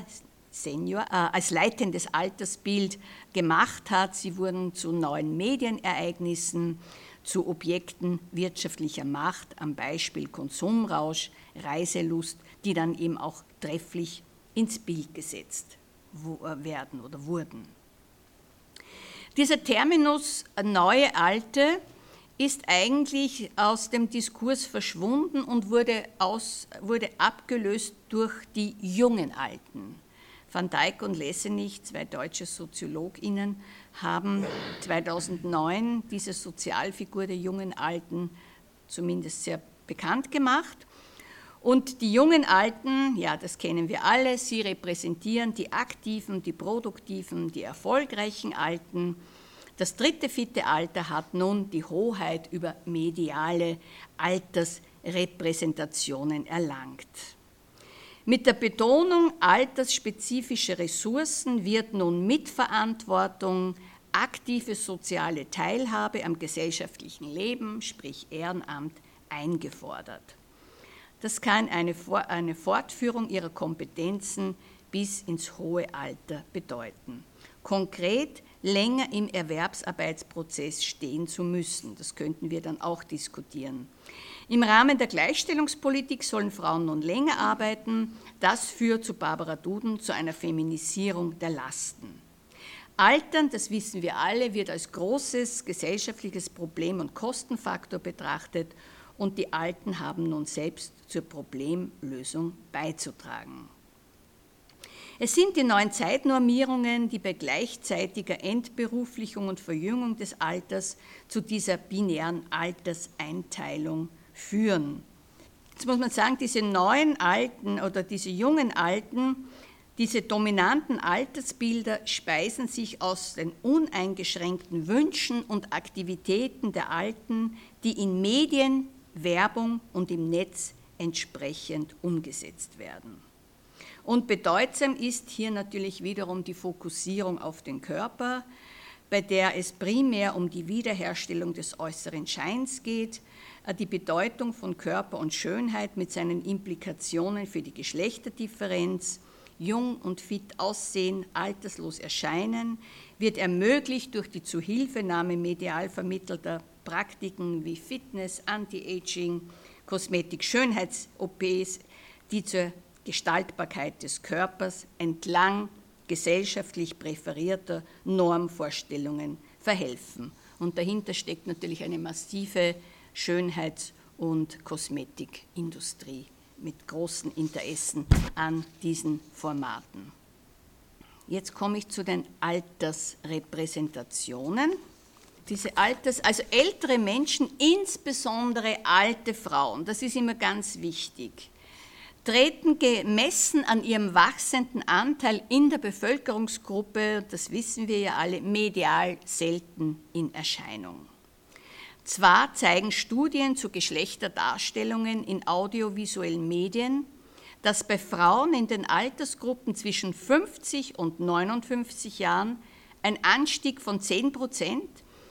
[0.50, 2.98] Senior äh, als leitendes Altersbild
[3.32, 4.14] gemacht hat.
[4.14, 6.78] Sie wurden zu neuen Medienereignissen,
[7.22, 14.22] zu Objekten wirtschaftlicher Macht, am Beispiel Konsumrausch, Reiselust, die dann eben auch trefflich
[14.54, 15.78] ins Bild gesetzt
[16.14, 17.66] äh, werden oder wurden.
[19.36, 21.80] Dieser Terminus neue Alte
[22.38, 29.96] ist eigentlich aus dem Diskurs verschwunden und wurde, aus, wurde abgelöst durch die jungen Alten.
[30.50, 33.56] Van Dijk und Lessenich, zwei deutsche SoziologInnen,
[34.00, 34.46] haben
[34.80, 38.30] 2009 diese Sozialfigur der jungen Alten
[38.86, 40.86] zumindest sehr bekannt gemacht.
[41.60, 47.50] Und die jungen Alten, ja, das kennen wir alle, sie repräsentieren die aktiven, die produktiven,
[47.50, 49.16] die erfolgreichen Alten.
[49.78, 53.78] Das dritte fitte Alter hat nun die Hoheit über mediale
[54.16, 57.06] Altersrepräsentationen erlangt.
[58.24, 63.76] Mit der Betonung altersspezifischer Ressourcen wird nun Mitverantwortung,
[64.10, 70.34] aktive soziale Teilhabe am gesellschaftlichen Leben, sprich Ehrenamt, eingefordert.
[71.20, 71.94] Das kann eine,
[72.28, 74.56] eine Fortführung ihrer Kompetenzen
[74.90, 77.22] bis ins hohe Alter bedeuten.
[77.62, 81.94] Konkret länger im Erwerbsarbeitsprozess stehen zu müssen.
[81.94, 83.88] Das könnten wir dann auch diskutieren.
[84.48, 88.16] Im Rahmen der Gleichstellungspolitik sollen Frauen nun länger arbeiten.
[88.40, 92.22] Das führt zu Barbara Duden zu einer Feminisierung der Lasten.
[92.96, 98.74] Altern, das wissen wir alle, wird als großes gesellschaftliches Problem und Kostenfaktor betrachtet
[99.16, 103.68] und die Alten haben nun selbst zur Problemlösung beizutragen.
[105.20, 111.76] Es sind die neuen Zeitnormierungen, die bei gleichzeitiger Entberuflichung und Verjüngung des Alters zu dieser
[111.76, 115.02] binären Alterseinteilung führen.
[115.72, 119.48] Jetzt muss man sagen, diese neuen Alten oder diese jungen Alten,
[119.96, 128.20] diese dominanten Altersbilder speisen sich aus den uneingeschränkten Wünschen und Aktivitäten der Alten, die in
[128.20, 133.27] Medien, Werbung und im Netz entsprechend umgesetzt werden.
[134.08, 138.42] Und bedeutsam ist hier natürlich wiederum die Fokussierung auf den Körper,
[139.10, 143.20] bei der es primär um die Wiederherstellung des äußeren Scheins geht,
[143.66, 149.20] äh, die Bedeutung von Körper und Schönheit mit seinen Implikationen für die Geschlechterdifferenz,
[149.58, 152.78] jung und fit aussehen, alterslos erscheinen,
[153.18, 159.42] wird ermöglicht durch die Zuhilfenahme medial vermittelter Praktiken wie Fitness, Anti-Aging,
[159.84, 161.80] Kosmetik, Schönheits-OPs,
[162.30, 162.72] die zur
[163.04, 165.68] Gestaltbarkeit des Körpers entlang
[166.08, 170.32] gesellschaftlich präferierter Normvorstellungen verhelfen.
[170.58, 172.74] Und dahinter steckt natürlich eine massive
[173.14, 176.26] Schönheits- und Kosmetikindustrie
[176.58, 180.10] mit großen Interessen an diesen Formaten.
[181.28, 184.72] Jetzt komme ich zu den Altersrepräsentationen.
[185.48, 191.50] Diese Alters, also ältere Menschen, insbesondere alte Frauen, das ist immer ganz wichtig,
[192.28, 199.16] treten gemessen an ihrem wachsenden Anteil in der Bevölkerungsgruppe, das wissen wir ja alle, medial
[199.24, 201.06] selten in Erscheinung.
[202.04, 207.06] Zwar zeigen Studien zu Geschlechterdarstellungen in audiovisuellen Medien,
[207.62, 212.58] dass bei Frauen in den Altersgruppen zwischen 50 und 59 Jahren
[213.00, 214.90] ein Anstieg von 10 Prozent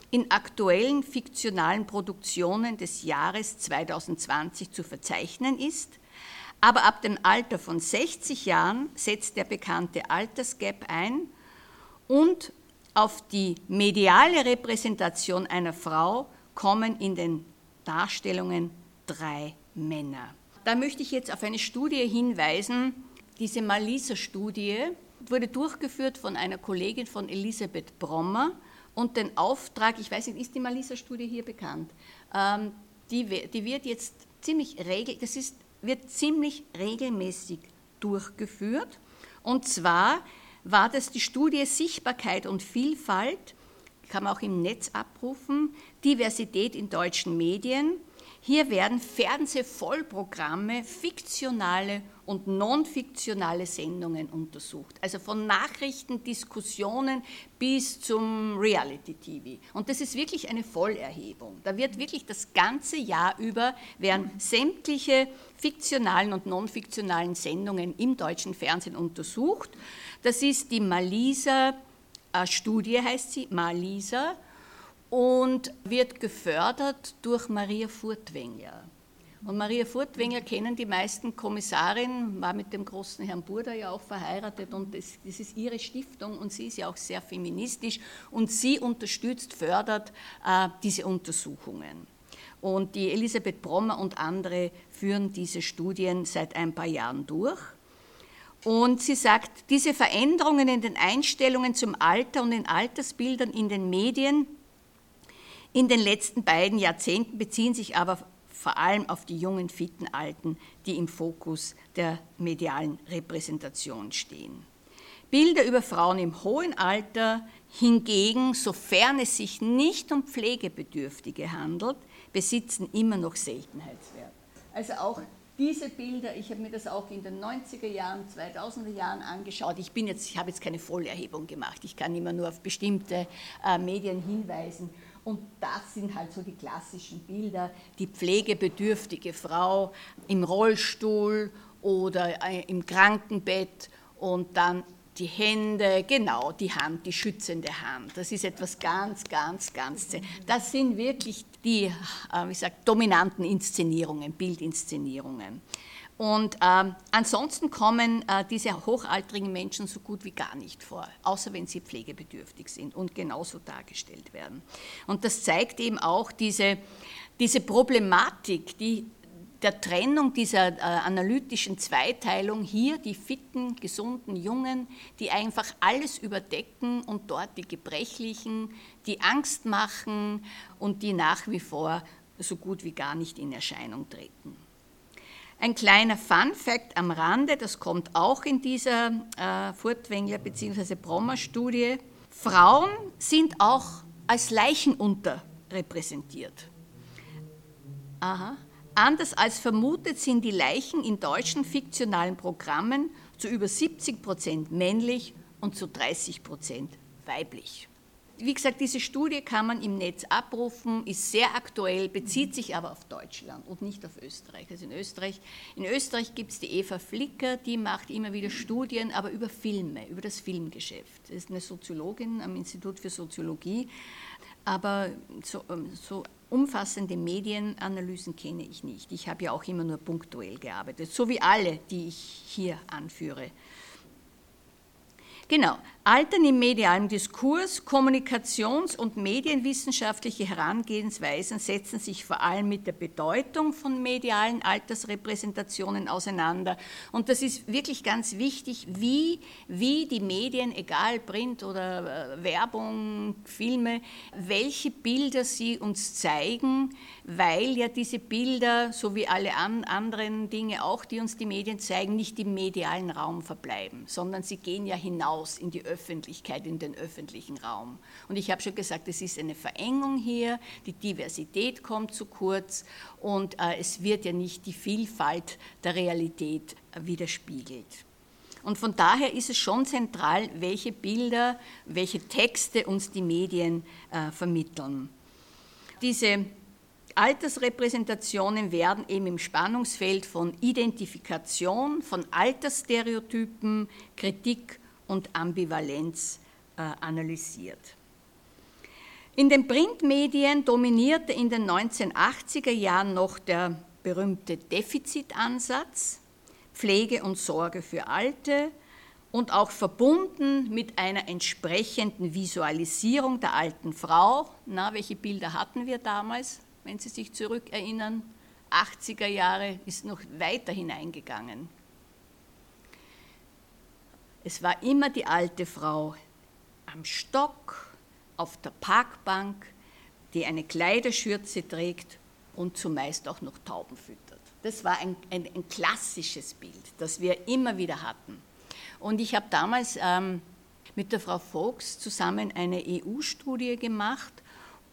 [0.10, 6.00] in aktuellen fiktionalen Produktionen des Jahres 2020 zu verzeichnen ist,
[6.62, 11.28] aber ab dem Alter von 60 Jahren setzt der bekannte Altersgap ein
[12.08, 12.52] und
[12.94, 17.46] auf die mediale Repräsentation einer Frau kommen in den
[17.84, 18.72] Darstellungen
[19.06, 20.34] drei Männer.
[20.66, 22.94] Da möchte ich jetzt auf eine Studie hinweisen.
[23.40, 24.88] Diese Malisa-Studie
[25.30, 28.52] wurde durchgeführt von einer Kollegin von Elisabeth Brommer
[28.96, 31.92] und den Auftrag, ich weiß nicht, ist die Malisa-Studie hier bekannt?
[32.34, 32.72] Ähm,
[33.12, 37.60] die, die, wird jetzt ziemlich regel, das ist, wird ziemlich regelmäßig
[38.00, 39.00] durchgeführt.
[39.44, 40.20] Und zwar
[40.64, 43.56] war das die Studie Sichtbarkeit und Vielfalt
[44.10, 47.98] kann man auch im Netz abrufen, Diversität in deutschen Medien.
[48.40, 54.98] Hier werden Fernsehvollprogramme, fiktionale und non-fiktionale Sendungen untersucht.
[55.02, 57.24] Also von Nachrichten, Diskussionen
[57.58, 59.60] bis zum Reality-TV.
[59.74, 61.58] Und das ist wirklich eine Vollerhebung.
[61.64, 68.54] Da wird wirklich das ganze Jahr über, werden sämtliche fiktionalen und non-fiktionalen Sendungen im deutschen
[68.54, 69.72] Fernsehen untersucht.
[70.22, 71.74] Das ist die Malisa
[72.46, 74.36] Studie heißt sie, Malisa,
[75.10, 78.84] und wird gefördert durch Maria Furtwängler.
[79.48, 84.02] Und Maria Furtwängler kennen die meisten Kommissarin, war mit dem großen Herrn Burda ja auch
[84.02, 88.52] verheiratet und das, das, ist ihre Stiftung und sie ist ja auch sehr feministisch und
[88.52, 90.12] sie unterstützt, fördert
[90.46, 92.08] äh, diese Untersuchungen.
[92.60, 97.62] Und die Elisabeth Brommer und andere führen diese Studien seit ein paar Jahren durch.
[98.66, 103.90] Und sie sagt, diese Veränderungen in den Einstellungen zum Alter und in Altersbildern in den
[103.90, 104.46] Medien
[105.72, 108.18] in den letzten beiden Jahrzehnten beziehen sich aber
[108.58, 114.66] vor allem auf die jungen, fitten Alten, die im Fokus der medialen Repräsentation stehen.
[115.30, 121.98] Bilder über Frauen im hohen Alter hingegen, sofern es sich nicht um Pflegebedürftige handelt,
[122.34, 124.32] besitzen immer noch Seltenheitswert.
[124.74, 125.22] Also auch
[125.58, 129.80] diese Bilder, ich habe mir das auch in den 90er Jahren, 2000er Jahren angeschaut.
[129.80, 133.28] Ich, bin jetzt, ich habe jetzt keine Vollerhebung gemacht, ich kann immer nur auf bestimmte
[133.66, 134.90] äh, Medien hinweisen.
[135.28, 139.92] Und das sind halt so die klassischen Bilder, die pflegebedürftige Frau
[140.30, 143.90] im Rollstuhl oder äh, im Krankenbett
[144.22, 144.86] und dann
[145.18, 148.16] die Hände, genau, die Hand, die schützende Hand.
[148.16, 150.16] Das ist etwas ganz, ganz, ganz.
[150.46, 151.92] Das sind wirklich die,
[152.32, 155.62] äh, wie gesagt, dominanten Inszenierungen, Bildinszenierungen.
[156.18, 161.54] Und ähm, ansonsten kommen äh, diese hochaltrigen Menschen so gut wie gar nicht vor, außer
[161.54, 164.64] wenn sie pflegebedürftig sind und genauso dargestellt werden.
[165.06, 166.78] Und das zeigt eben auch diese,
[167.40, 169.06] diese Problematik, die
[169.62, 174.88] der Trennung dieser äh, analytischen Zweiteilung hier die fitten, gesunden Jungen,
[175.20, 178.70] die einfach alles überdecken und dort die Gebrechlichen,
[179.06, 180.44] die Angst machen
[180.80, 182.04] und die nach wie vor
[182.38, 184.67] so gut wie gar nicht in Erscheinung treten.
[185.60, 190.94] Ein kleiner Fun-Fact am Rande, das kommt auch in dieser äh, Furtwängler bzw.
[190.96, 191.98] Brommer-Studie.
[192.30, 196.70] Frauen sind auch als Leichen unterrepräsentiert.
[198.20, 198.58] Aha.
[198.94, 205.34] Anders als vermutet sind die Leichen in deutschen fiktionalen Programmen zu über 70 Prozent männlich
[205.60, 207.90] und zu 30 Prozent weiblich.
[208.40, 212.92] Wie gesagt, diese Studie kann man im Netz abrufen, ist sehr aktuell, bezieht sich aber
[212.92, 214.68] auf Deutschland und nicht auf Österreich.
[214.70, 215.42] Also in Österreich,
[215.76, 220.08] in Österreich gibt es die Eva Flicker, die macht immer wieder Studien, aber über Filme,
[220.08, 221.24] über das Filmgeschäft.
[221.24, 223.90] Das ist eine Soziologin am Institut für Soziologie,
[224.66, 225.10] aber
[225.44, 229.12] so, ähm, so umfassende Medienanalysen kenne ich nicht.
[229.12, 233.52] Ich habe ja auch immer nur punktuell gearbeitet, so wie alle, die ich hier anführe.
[235.50, 235.78] Genau,
[236.10, 243.74] Altern im medialen Diskurs, Kommunikations- und medienwissenschaftliche Herangehensweisen setzen sich vor allem mit der Bedeutung
[243.74, 246.78] von medialen Altersrepräsentationen auseinander.
[247.12, 253.36] Und das ist wirklich ganz wichtig, wie, wie die Medien, egal Print oder äh, Werbung,
[253.44, 254.00] Filme,
[254.34, 261.04] welche Bilder sie uns zeigen, weil ja diese Bilder, so wie alle anderen Dinge auch,
[261.04, 265.58] die uns die Medien zeigen, nicht im medialen Raum verbleiben, sondern sie gehen ja hinaus
[265.58, 265.97] in die Öffentlichkeit.
[265.98, 267.98] Öffentlichkeit, in den öffentlichen Raum.
[268.30, 272.86] Und ich habe schon gesagt, es ist eine Verengung hier, die Diversität kommt zu kurz
[273.20, 278.06] und äh, es wird ja nicht die Vielfalt der Realität äh, widerspiegelt.
[278.62, 284.30] Und von daher ist es schon zentral, welche Bilder, welche Texte uns die Medien äh,
[284.32, 285.10] vermitteln.
[286.02, 286.46] Diese
[287.16, 296.40] Altersrepräsentationen werden eben im Spannungsfeld von Identifikation, von Altersstereotypen, Kritik und Ambivalenz
[296.78, 297.96] äh, analysiert.
[299.36, 306.20] In den Printmedien dominierte in den 1980er Jahren noch der berühmte Defizitansatz,
[306.74, 308.72] Pflege und Sorge für Alte
[309.32, 314.50] und auch verbunden mit einer entsprechenden Visualisierung der alten Frau.
[314.66, 318.24] Na, welche Bilder hatten wir damals, wenn Sie sich zurückerinnern?
[318.72, 321.70] 80er Jahre ist noch weiter hineingegangen.
[324.48, 326.16] Es war immer die alte Frau
[326.86, 327.86] am Stock,
[328.38, 329.66] auf der Parkbank,
[330.34, 332.18] die eine Kleiderschürze trägt
[332.56, 334.40] und zumeist auch noch Tauben füttert.
[334.64, 338.42] Das war ein, ein, ein klassisches Bild, das wir immer wieder hatten.
[339.02, 340.42] Und ich habe damals ähm,
[340.96, 344.32] mit der Frau Fox zusammen eine EU-Studie gemacht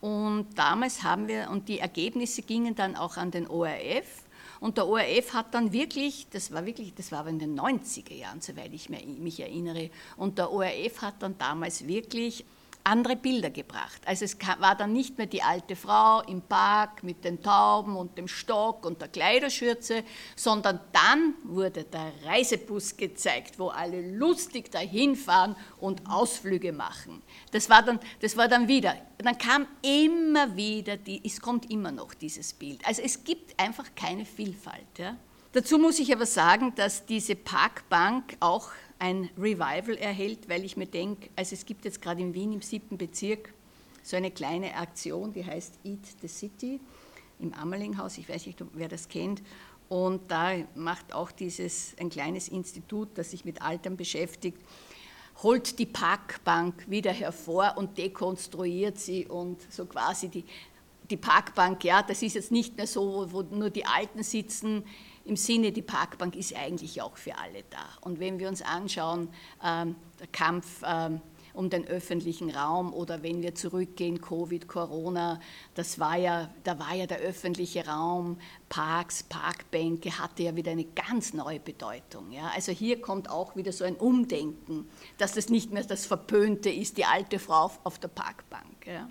[0.01, 4.24] und damals haben wir, und die Ergebnisse gingen dann auch an den ORF,
[4.65, 8.15] und der ORF hat dann wirklich, das war wirklich, das war aber in den 90er
[8.15, 12.47] Jahren, soweit ich mich erinnere, und der ORF hat dann damals wirklich
[12.85, 14.03] andere Bilder gebracht.
[14.05, 18.19] Also es war dann nicht mehr die alte Frau im Park mit den Tauben und
[18.19, 20.05] dem Stock und der Kleiderschürze,
[20.37, 27.23] sondern dann wurde der Reisebus gezeigt, wo alle lustig dahin fahren und Ausflüge machen.
[27.53, 28.95] Das war dann, das war dann wieder.
[29.17, 32.87] Dann kam immer wieder, die, es kommt immer noch dieses Bild.
[32.87, 34.99] Also es gibt einfach keine Vielfalt.
[34.99, 35.17] Ja.
[35.53, 40.87] Dazu muss ich aber sagen, dass diese Parkbank auch ein Revival erhält, weil ich mir
[40.87, 43.53] denke, also es gibt jetzt gerade in Wien im siebten Bezirk
[44.03, 46.81] so eine kleine Aktion, die heißt Eat the City
[47.41, 49.43] im Ammerlinghaus, ich weiß nicht, wer das kennt.
[49.89, 54.59] Und da macht auch dieses ein kleines Institut, das sich mit Altern beschäftigt,
[55.43, 60.45] holt die Parkbank wieder hervor und dekonstruiert sie und so quasi die,
[61.11, 64.85] die Parkbank, ja, das ist jetzt nicht mehr so, wo nur die Alten sitzen,
[65.25, 67.87] im Sinne, die Parkbank ist eigentlich auch für alle da.
[68.03, 69.29] Und wenn wir uns anschauen,
[69.63, 71.21] ähm, der Kampf ähm,
[71.55, 75.41] um den öffentlichen Raum oder wenn wir zurückgehen, Covid, Corona,
[75.75, 80.85] das war ja, da war ja der öffentliche Raum, Parks, Parkbänke hatte ja wieder eine
[80.85, 82.33] ganz neue Bedeutung.
[82.33, 82.51] Ja.
[82.55, 86.99] Also hier kommt auch wieder so ein Umdenken, dass das nicht mehr das Verpönte ist,
[86.99, 88.87] die alte Frau auf der Parkbank.
[88.87, 89.09] Ja.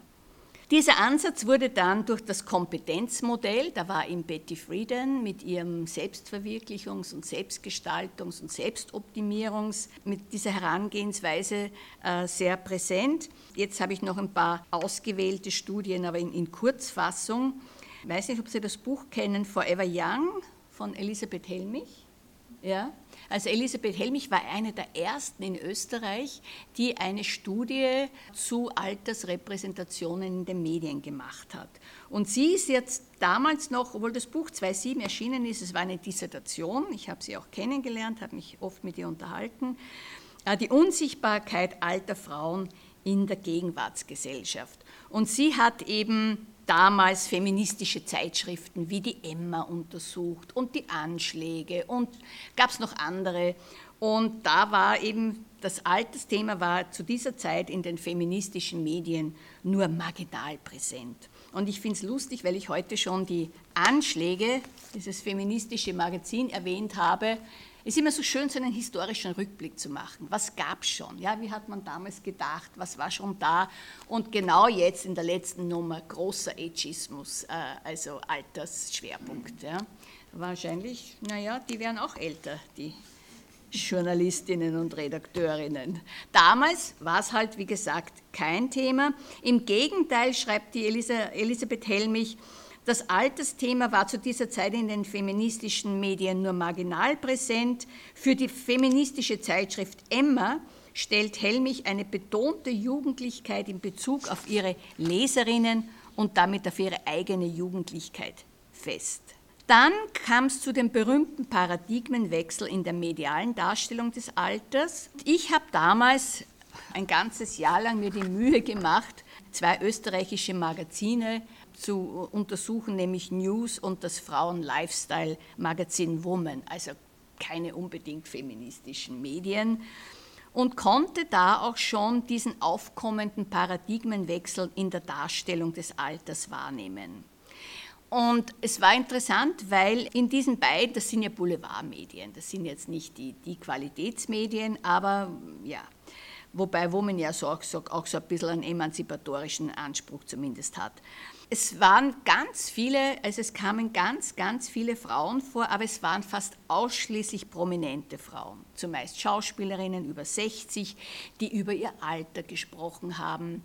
[0.73, 7.13] Dieser Ansatz wurde dann durch das Kompetenzmodell, da war eben Betty Friedan mit ihrem Selbstverwirklichungs-
[7.13, 11.69] und Selbstgestaltungs- und Selbstoptimierungs, mit dieser Herangehensweise
[12.03, 13.29] äh, sehr präsent.
[13.55, 17.61] Jetzt habe ich noch ein paar ausgewählte Studien, aber in, in Kurzfassung.
[18.01, 22.07] Ich weiß nicht, ob Sie das Buch kennen, Forever Young von Elisabeth Helmich.
[22.63, 22.91] Ja?
[23.33, 26.39] Also Elisabeth Helmich war eine der ersten in Österreich,
[26.77, 31.69] die eine Studie zu Altersrepräsentationen in den Medien gemacht hat.
[32.11, 35.97] Und sie ist jetzt damals noch, obwohl das Buch 2007 erschienen ist, es war eine
[35.97, 39.77] Dissertation, ich habe sie auch kennengelernt, habe mich oft mit ihr unterhalten,
[40.45, 42.69] äh, die Unsichtbarkeit alter Frauen
[43.03, 44.77] in der Gegenwartsgesellschaft.
[45.09, 52.09] Und sie hat eben damals feministische Zeitschriften wie die Emma untersucht und die Anschläge und
[52.55, 53.55] gab es noch andere.
[53.99, 59.33] Und da war eben das Altersthema war zu dieser Zeit in den feministischen Medien
[59.63, 61.29] nur marginal präsent.
[61.53, 64.59] Und ich finde es lustig, weil ich heute schon die Anschläge,
[64.93, 67.37] dieses feministische Magazin erwähnt habe.
[67.85, 70.27] Es ist immer so schön, so einen historischen Rückblick zu machen.
[70.29, 71.17] Was gab es schon?
[71.19, 72.71] Ja, wie hat man damals gedacht?
[72.77, 73.69] Was war schon da?
[74.07, 77.49] Und genau jetzt in der letzten Nummer großer Ageismus, äh,
[77.83, 79.63] also Altersschwerpunkt.
[79.63, 79.79] Ja.
[80.31, 82.93] Wahrscheinlich, naja, die wären auch älter, die
[83.69, 85.99] Journalistinnen und Redakteurinnen.
[86.31, 89.13] Damals war es halt, wie gesagt, kein Thema.
[89.41, 92.37] Im Gegenteil schreibt die Elisa, Elisabeth Helmich,
[92.85, 97.87] das Altersthema war zu dieser Zeit in den feministischen Medien nur marginal präsent.
[98.13, 100.59] Für die feministische Zeitschrift Emma
[100.93, 107.45] stellt Helmich eine betonte Jugendlichkeit in Bezug auf ihre Leserinnen und damit auf ihre eigene
[107.45, 109.21] Jugendlichkeit fest.
[109.65, 115.09] Dann kam es zu dem berühmten Paradigmenwechsel in der medialen Darstellung des Alters.
[115.23, 116.43] Ich habe damals
[116.93, 121.41] ein ganzes Jahr lang mir die Mühe gemacht, zwei österreichische Magazine
[121.73, 126.91] zu untersuchen, nämlich News und das Frauen-Lifestyle-Magazin Woman, also
[127.39, 129.81] keine unbedingt feministischen Medien,
[130.53, 137.23] und konnte da auch schon diesen aufkommenden Paradigmenwechsel in der Darstellung des Alters wahrnehmen.
[138.09, 142.87] Und es war interessant, weil in diesen beiden, das sind ja Boulevardmedien, das sind jetzt
[142.87, 145.31] nicht die, die Qualitätsmedien, aber
[145.63, 145.81] ja,
[146.53, 150.93] wobei Woman ja so auch, so, auch so ein bisschen einen emanzipatorischen Anspruch zumindest hat.
[151.49, 156.23] Es waren ganz viele, also es kamen ganz, ganz viele Frauen vor, aber es waren
[156.23, 160.95] fast ausschließlich prominente Frauen, zumeist Schauspielerinnen über 60,
[161.41, 163.61] die über ihr Alter gesprochen haben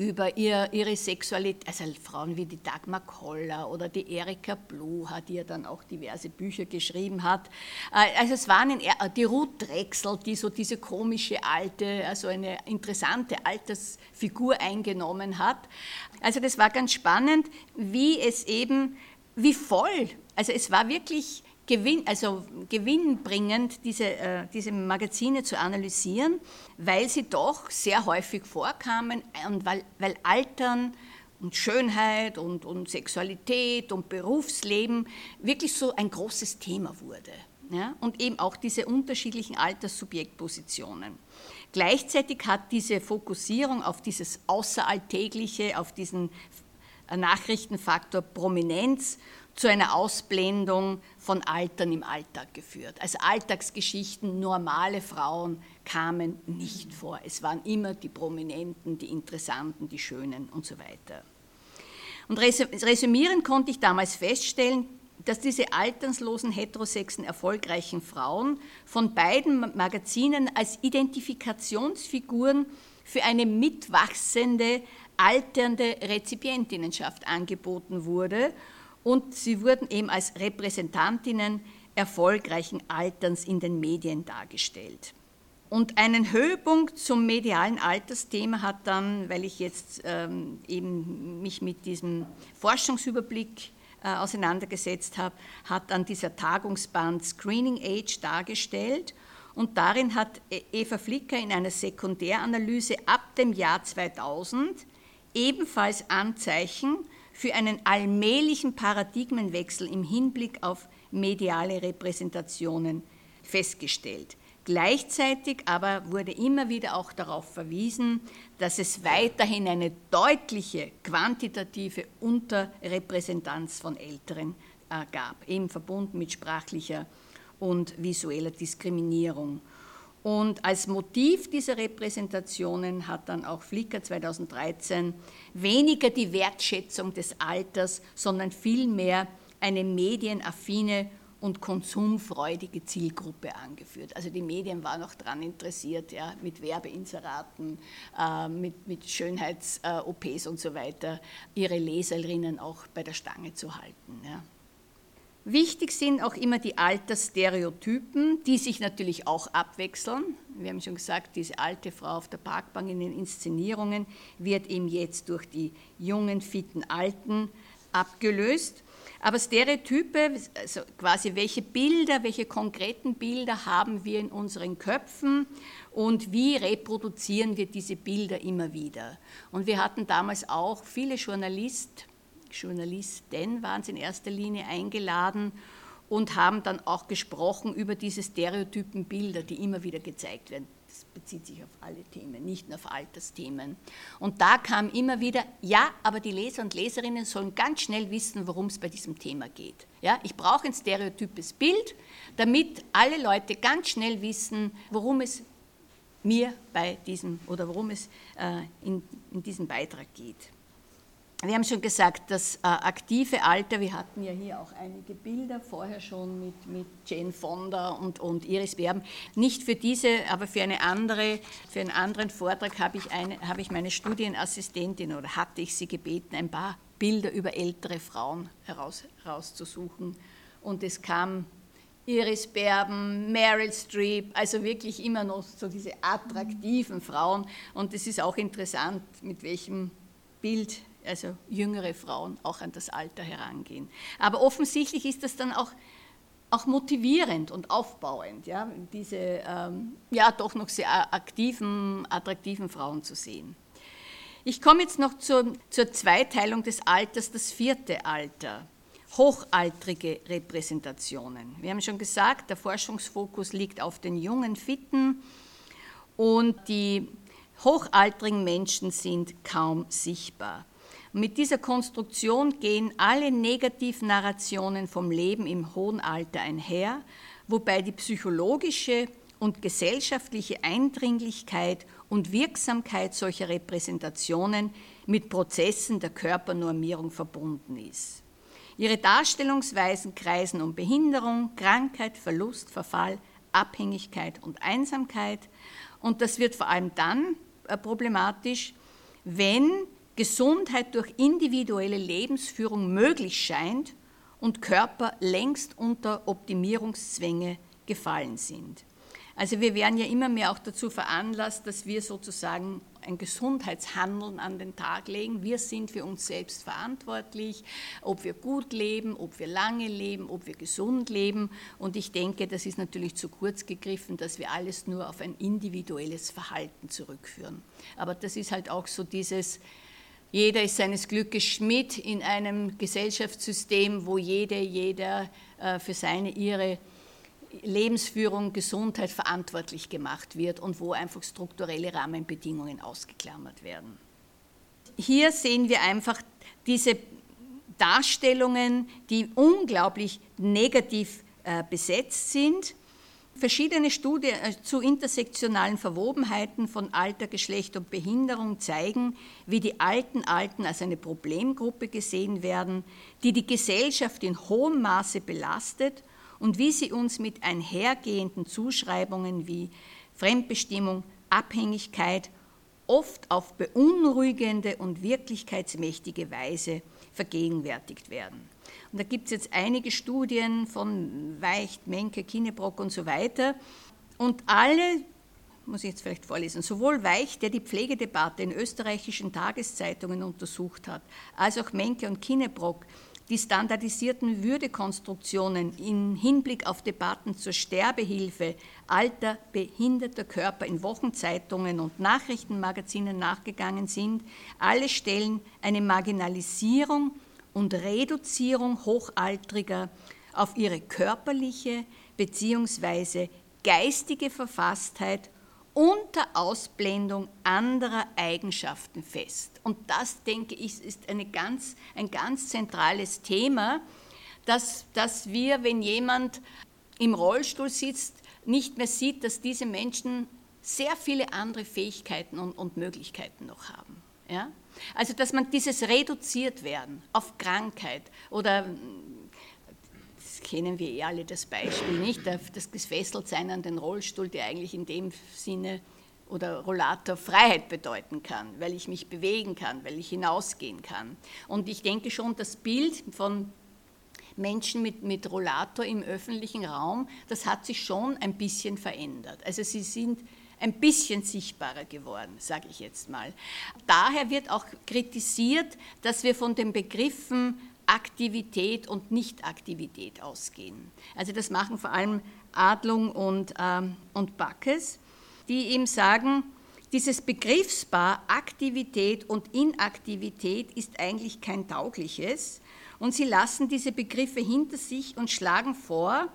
[0.00, 5.34] über ihr, ihre Sexualität, also Frauen wie die Dagmar Koller oder die Erika Bluha, die
[5.34, 7.50] ja dann auch diverse Bücher geschrieben hat.
[7.92, 8.80] Äh, also es waren
[9.14, 15.68] die Ruth Drechsel, die so diese komische alte, also eine interessante Altersfigur eingenommen hat.
[16.22, 18.96] Also das war ganz spannend, wie es eben,
[19.36, 26.40] wie voll, also es war wirklich Gewinn, also gewinnbringend, diese, äh, diese Magazine zu analysieren,
[26.78, 30.94] weil sie doch sehr häufig vorkamen und weil, weil Altern
[31.38, 35.06] und Schönheit und, und Sexualität und Berufsleben
[35.38, 37.30] wirklich so ein großes Thema wurde.
[37.70, 37.94] Ja?
[38.00, 41.20] Und eben auch diese unterschiedlichen Alterssubjektpositionen.
[41.70, 46.30] Gleichzeitig hat diese Fokussierung auf dieses Außeralltägliche, auf diesen
[47.16, 49.18] Nachrichtenfaktor Prominenz
[49.60, 52.96] zu einer Ausblendung von Altern im Alltag geführt.
[52.98, 57.20] Also Alltagsgeschichten, normale Frauen kamen nicht vor.
[57.26, 61.22] Es waren immer die Prominenten, die Interessanten, die Schönen und so weiter.
[62.28, 64.88] Und resümieren konnte ich damals feststellen,
[65.26, 72.64] dass diese alternslosen, heterosexen, erfolgreichen Frauen von beiden Magazinen als Identifikationsfiguren
[73.04, 74.80] für eine mitwachsende,
[75.18, 78.54] alternde Rezipientinnenschaft angeboten wurde
[79.02, 81.60] und sie wurden eben als Repräsentantinnen
[81.94, 85.14] erfolgreichen Alterns in den Medien dargestellt.
[85.68, 91.86] Und einen Höhepunkt zum medialen Altersthema hat dann, weil ich jetzt ähm, eben mich mit
[91.86, 92.26] diesem
[92.58, 93.70] Forschungsüberblick
[94.02, 95.34] äh, auseinandergesetzt habe,
[95.64, 99.14] hat dann dieser Tagungsband Screening Age dargestellt.
[99.54, 104.86] Und darin hat e-, Eva Flicker in einer Sekundäranalyse ab dem Jahr 2000
[105.34, 106.98] ebenfalls Anzeichen
[107.32, 113.02] für einen allmählichen Paradigmenwechsel im Hinblick auf mediale Repräsentationen
[113.42, 114.36] festgestellt.
[114.64, 118.20] Gleichzeitig aber wurde immer wieder auch darauf verwiesen,
[118.58, 124.54] dass es weiterhin eine deutliche quantitative Unterrepräsentanz von Älteren
[124.90, 127.06] äh, gab, eben verbunden mit sprachlicher
[127.58, 129.60] und visueller Diskriminierung.
[130.22, 135.14] Und als Motiv dieser Repräsentationen hat dann auch Flickr 2013
[135.54, 139.26] weniger die Wertschätzung des Alters, sondern vielmehr
[139.60, 141.10] eine medienaffine
[141.40, 144.14] und konsumfreudige Zielgruppe angeführt.
[144.14, 147.78] Also die Medien waren auch daran interessiert, ja, mit Werbeinseraten,
[148.18, 151.20] äh, mit, mit Schönheits-OPs äh, und so weiter,
[151.54, 154.20] ihre Leserinnen auch bei der Stange zu halten.
[154.22, 154.42] Ja.
[155.44, 160.36] Wichtig sind auch immer die Altersstereotypen, die sich natürlich auch abwechseln.
[160.58, 164.06] Wir haben schon gesagt, diese alte Frau auf der Parkbank in den Inszenierungen
[164.38, 167.48] wird eben jetzt durch die jungen, fitten Alten
[167.90, 168.82] abgelöst.
[169.22, 175.46] Aber Stereotype, also quasi welche Bilder, welche konkreten Bilder haben wir in unseren Köpfen
[175.90, 179.18] und wie reproduzieren wir diese Bilder immer wieder.
[179.52, 182.06] Und wir hatten damals auch viele Journalist,
[182.50, 185.52] Journalisten waren es in erster Linie eingeladen
[186.10, 190.66] und haben dann auch gesprochen über diese Stereotypenbilder, die immer wieder gezeigt werden.
[190.88, 193.76] Das bezieht sich auf alle Themen, nicht nur auf Altersthemen.
[194.18, 198.48] Und da kam immer wieder, ja, aber die Leser und Leserinnen sollen ganz schnell wissen,
[198.48, 199.86] worum es bei diesem Thema geht.
[200.02, 201.94] Ja, ich brauche ein stereotypes Bild,
[202.36, 205.44] damit alle Leute ganz schnell wissen, worum es
[206.24, 210.50] mir bei diesem oder worum es äh, in, in diesem Beitrag geht.
[211.42, 215.58] Wir haben schon gesagt, das äh, aktive Alter, wir hatten ja hier auch einige Bilder
[215.58, 219.02] vorher schon mit, mit Jane Fonda und, und Iris Berben.
[219.36, 223.62] Nicht für diese, aber für, eine andere, für einen anderen Vortrag habe ich, eine, habe
[223.62, 229.04] ich meine Studienassistentin oder hatte ich sie gebeten, ein paar Bilder über ältere Frauen heraus,
[229.22, 230.18] herauszusuchen.
[230.60, 231.46] Und es kam
[232.04, 237.46] Iris Berben, Meryl Streep, also wirklich immer noch so diese attraktiven Frauen.
[237.72, 239.90] Und es ist auch interessant, mit welchem
[240.42, 243.88] Bild also jüngere Frauen auch an das Alter herangehen.
[244.18, 245.70] Aber offensichtlich ist das dann auch,
[246.50, 253.14] auch motivierend und aufbauend, ja, diese ähm, ja doch noch sehr aktiven, attraktiven Frauen zu
[253.14, 253.56] sehen.
[254.42, 258.66] Ich komme jetzt noch zur, zur Zweiteilung des Alters, das vierte Alter.
[259.16, 261.56] Hochaltrige Repräsentationen.
[261.60, 265.22] Wir haben schon gesagt, der Forschungsfokus liegt auf den jungen Fitten
[266.16, 267.08] und die
[267.64, 270.64] hochaltrigen Menschen sind kaum sichtbar.
[271.12, 277.02] Mit dieser Konstruktion gehen alle Negativnarrationen vom Leben im hohen Alter einher,
[277.48, 279.08] wobei die psychologische
[279.40, 284.72] und gesellschaftliche Eindringlichkeit und Wirksamkeit solcher Repräsentationen
[285.06, 288.22] mit Prozessen der Körpernormierung verbunden ist.
[288.76, 293.18] Ihre Darstellungsweisen kreisen um Behinderung, Krankheit, Verlust, Verfall,
[293.50, 295.40] Abhängigkeit und Einsamkeit.
[296.00, 297.34] Und das wird vor allem dann
[297.66, 298.74] äh, problematisch,
[299.24, 299.70] wenn
[300.20, 303.94] Gesundheit durch individuelle Lebensführung möglich scheint
[304.38, 307.56] und Körper längst unter Optimierungszwänge
[307.86, 308.84] gefallen sind.
[309.34, 314.58] Also wir werden ja immer mehr auch dazu veranlasst, dass wir sozusagen ein Gesundheitshandeln an
[314.58, 315.42] den Tag legen.
[315.42, 317.64] Wir sind für uns selbst verantwortlich,
[318.02, 321.48] ob wir gut leben, ob wir lange leben, ob wir gesund leben.
[321.78, 325.34] Und ich denke, das ist natürlich zu kurz gegriffen, dass wir alles nur auf ein
[325.38, 327.62] individuelles Verhalten zurückführen.
[327.96, 329.60] Aber das ist halt auch so dieses,
[330.32, 335.28] jeder ist seines Glückes Schmied in einem Gesellschaftssystem, wo jede, jeder
[335.58, 336.78] äh, für seine, ihre
[337.62, 343.98] Lebensführung, Gesundheit verantwortlich gemacht wird und wo einfach strukturelle Rahmenbedingungen ausgeklammert werden.
[344.96, 346.20] Hier sehen wir einfach
[346.66, 346.96] diese
[347.76, 352.74] Darstellungen, die unglaublich negativ äh, besetzt sind
[353.40, 359.16] Verschiedene Studien äh, zu intersektionalen Verwobenheiten von Alter, Geschlecht und Behinderung zeigen,
[359.46, 362.84] wie die alten Alten als eine Problemgruppe gesehen werden,
[363.22, 366.04] die die Gesellschaft in hohem Maße belastet
[366.38, 369.70] und wie sie uns mit einhergehenden Zuschreibungen wie
[370.14, 372.28] Fremdbestimmung, Abhängigkeit
[372.86, 376.82] oft auf beunruhigende und wirklichkeitsmächtige Weise
[377.14, 378.49] vergegenwärtigt werden.
[378.92, 383.54] Und da gibt es jetzt einige Studien von Weicht, Menke, Kinnebrock und so weiter.
[384.18, 385.02] Und alle,
[385.64, 391.02] muss ich jetzt vielleicht vorlesen, sowohl Weicht, der die Pflegedebatte in österreichischen Tageszeitungen untersucht hat,
[391.36, 392.84] als auch Menke und Kinnebrock,
[393.28, 398.56] die standardisierten Würdekonstruktionen im Hinblick auf Debatten zur Sterbehilfe
[398.88, 404.24] alter, behinderter Körper in Wochenzeitungen und Nachrichtenmagazinen nachgegangen sind,
[404.58, 407.12] alle stellen eine Marginalisierung
[407.52, 409.88] und Reduzierung Hochaltriger
[410.32, 411.84] auf ihre körperliche
[412.16, 413.28] bzw.
[413.62, 415.30] geistige Verfasstheit
[415.74, 419.60] unter Ausblendung anderer Eigenschaften fest.
[419.62, 423.80] Und das, denke ich, ist eine ganz, ein ganz zentrales Thema,
[424.46, 426.40] dass, dass wir, wenn jemand
[426.98, 430.26] im Rollstuhl sitzt, nicht mehr sieht, dass diese Menschen
[430.62, 434.02] sehr viele andere Fähigkeiten und, und Möglichkeiten noch haben.
[434.28, 434.50] Ja?
[434.94, 438.66] Also dass man dieses reduziert werden auf Krankheit oder
[440.16, 444.74] das kennen wir eh alle das Beispiel nicht, das Gefesseltsein an den Rollstuhl, der eigentlich
[444.74, 445.80] in dem Sinne
[446.28, 451.16] oder Rollator Freiheit bedeuten kann, weil ich mich bewegen kann, weil ich hinausgehen kann.
[451.48, 453.52] Und ich denke schon, das Bild von
[454.36, 459.44] Menschen mit, mit Rollator im öffentlichen Raum, das hat sich schon ein bisschen verändert.
[459.44, 460.20] Also sie sind
[460.60, 463.32] ein bisschen sichtbarer geworden, sage ich jetzt mal.
[463.86, 470.92] Daher wird auch kritisiert, dass wir von den Begriffen Aktivität und Nichtaktivität ausgehen.
[471.16, 472.20] Also das machen vor allem
[472.52, 474.98] Adlung und, ähm, und Backes,
[475.48, 476.44] die eben sagen,
[476.92, 482.60] dieses Begriffspaar Aktivität und Inaktivität ist eigentlich kein taugliches
[482.98, 486.28] und sie lassen diese Begriffe hinter sich und schlagen vor,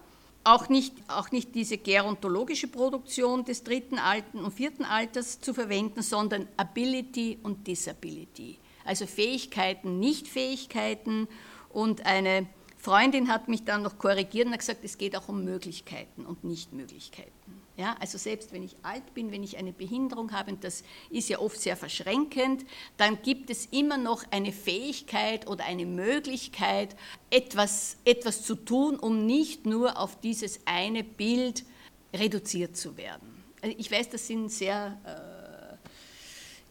[0.46, 6.02] auch nicht, auch nicht diese gerontologische Produktion des dritten alten und vierten Alters zu verwenden,
[6.02, 8.60] sondern Ability und Disability.
[8.86, 11.28] Also Fähigkeiten, Nichtfähigkeiten
[11.70, 15.44] und eine Freundin hat mich dann noch korrigiert und hat gesagt, es geht auch um
[15.44, 17.35] Möglichkeiten und Nichtmöglichkeiten.
[17.78, 21.28] Ja, also selbst wenn ich alt bin, wenn ich eine Behinderung habe, und das ist
[21.28, 22.66] ja oft sehr verschränkend,
[22.96, 26.96] dann gibt es immer noch eine Fähigkeit oder eine Möglichkeit,
[27.30, 31.66] etwas, etwas zu tun, um nicht nur auf dieses eine Bild
[32.14, 33.44] reduziert zu werden.
[33.62, 35.90] Also ich weiß, das sind sehr äh,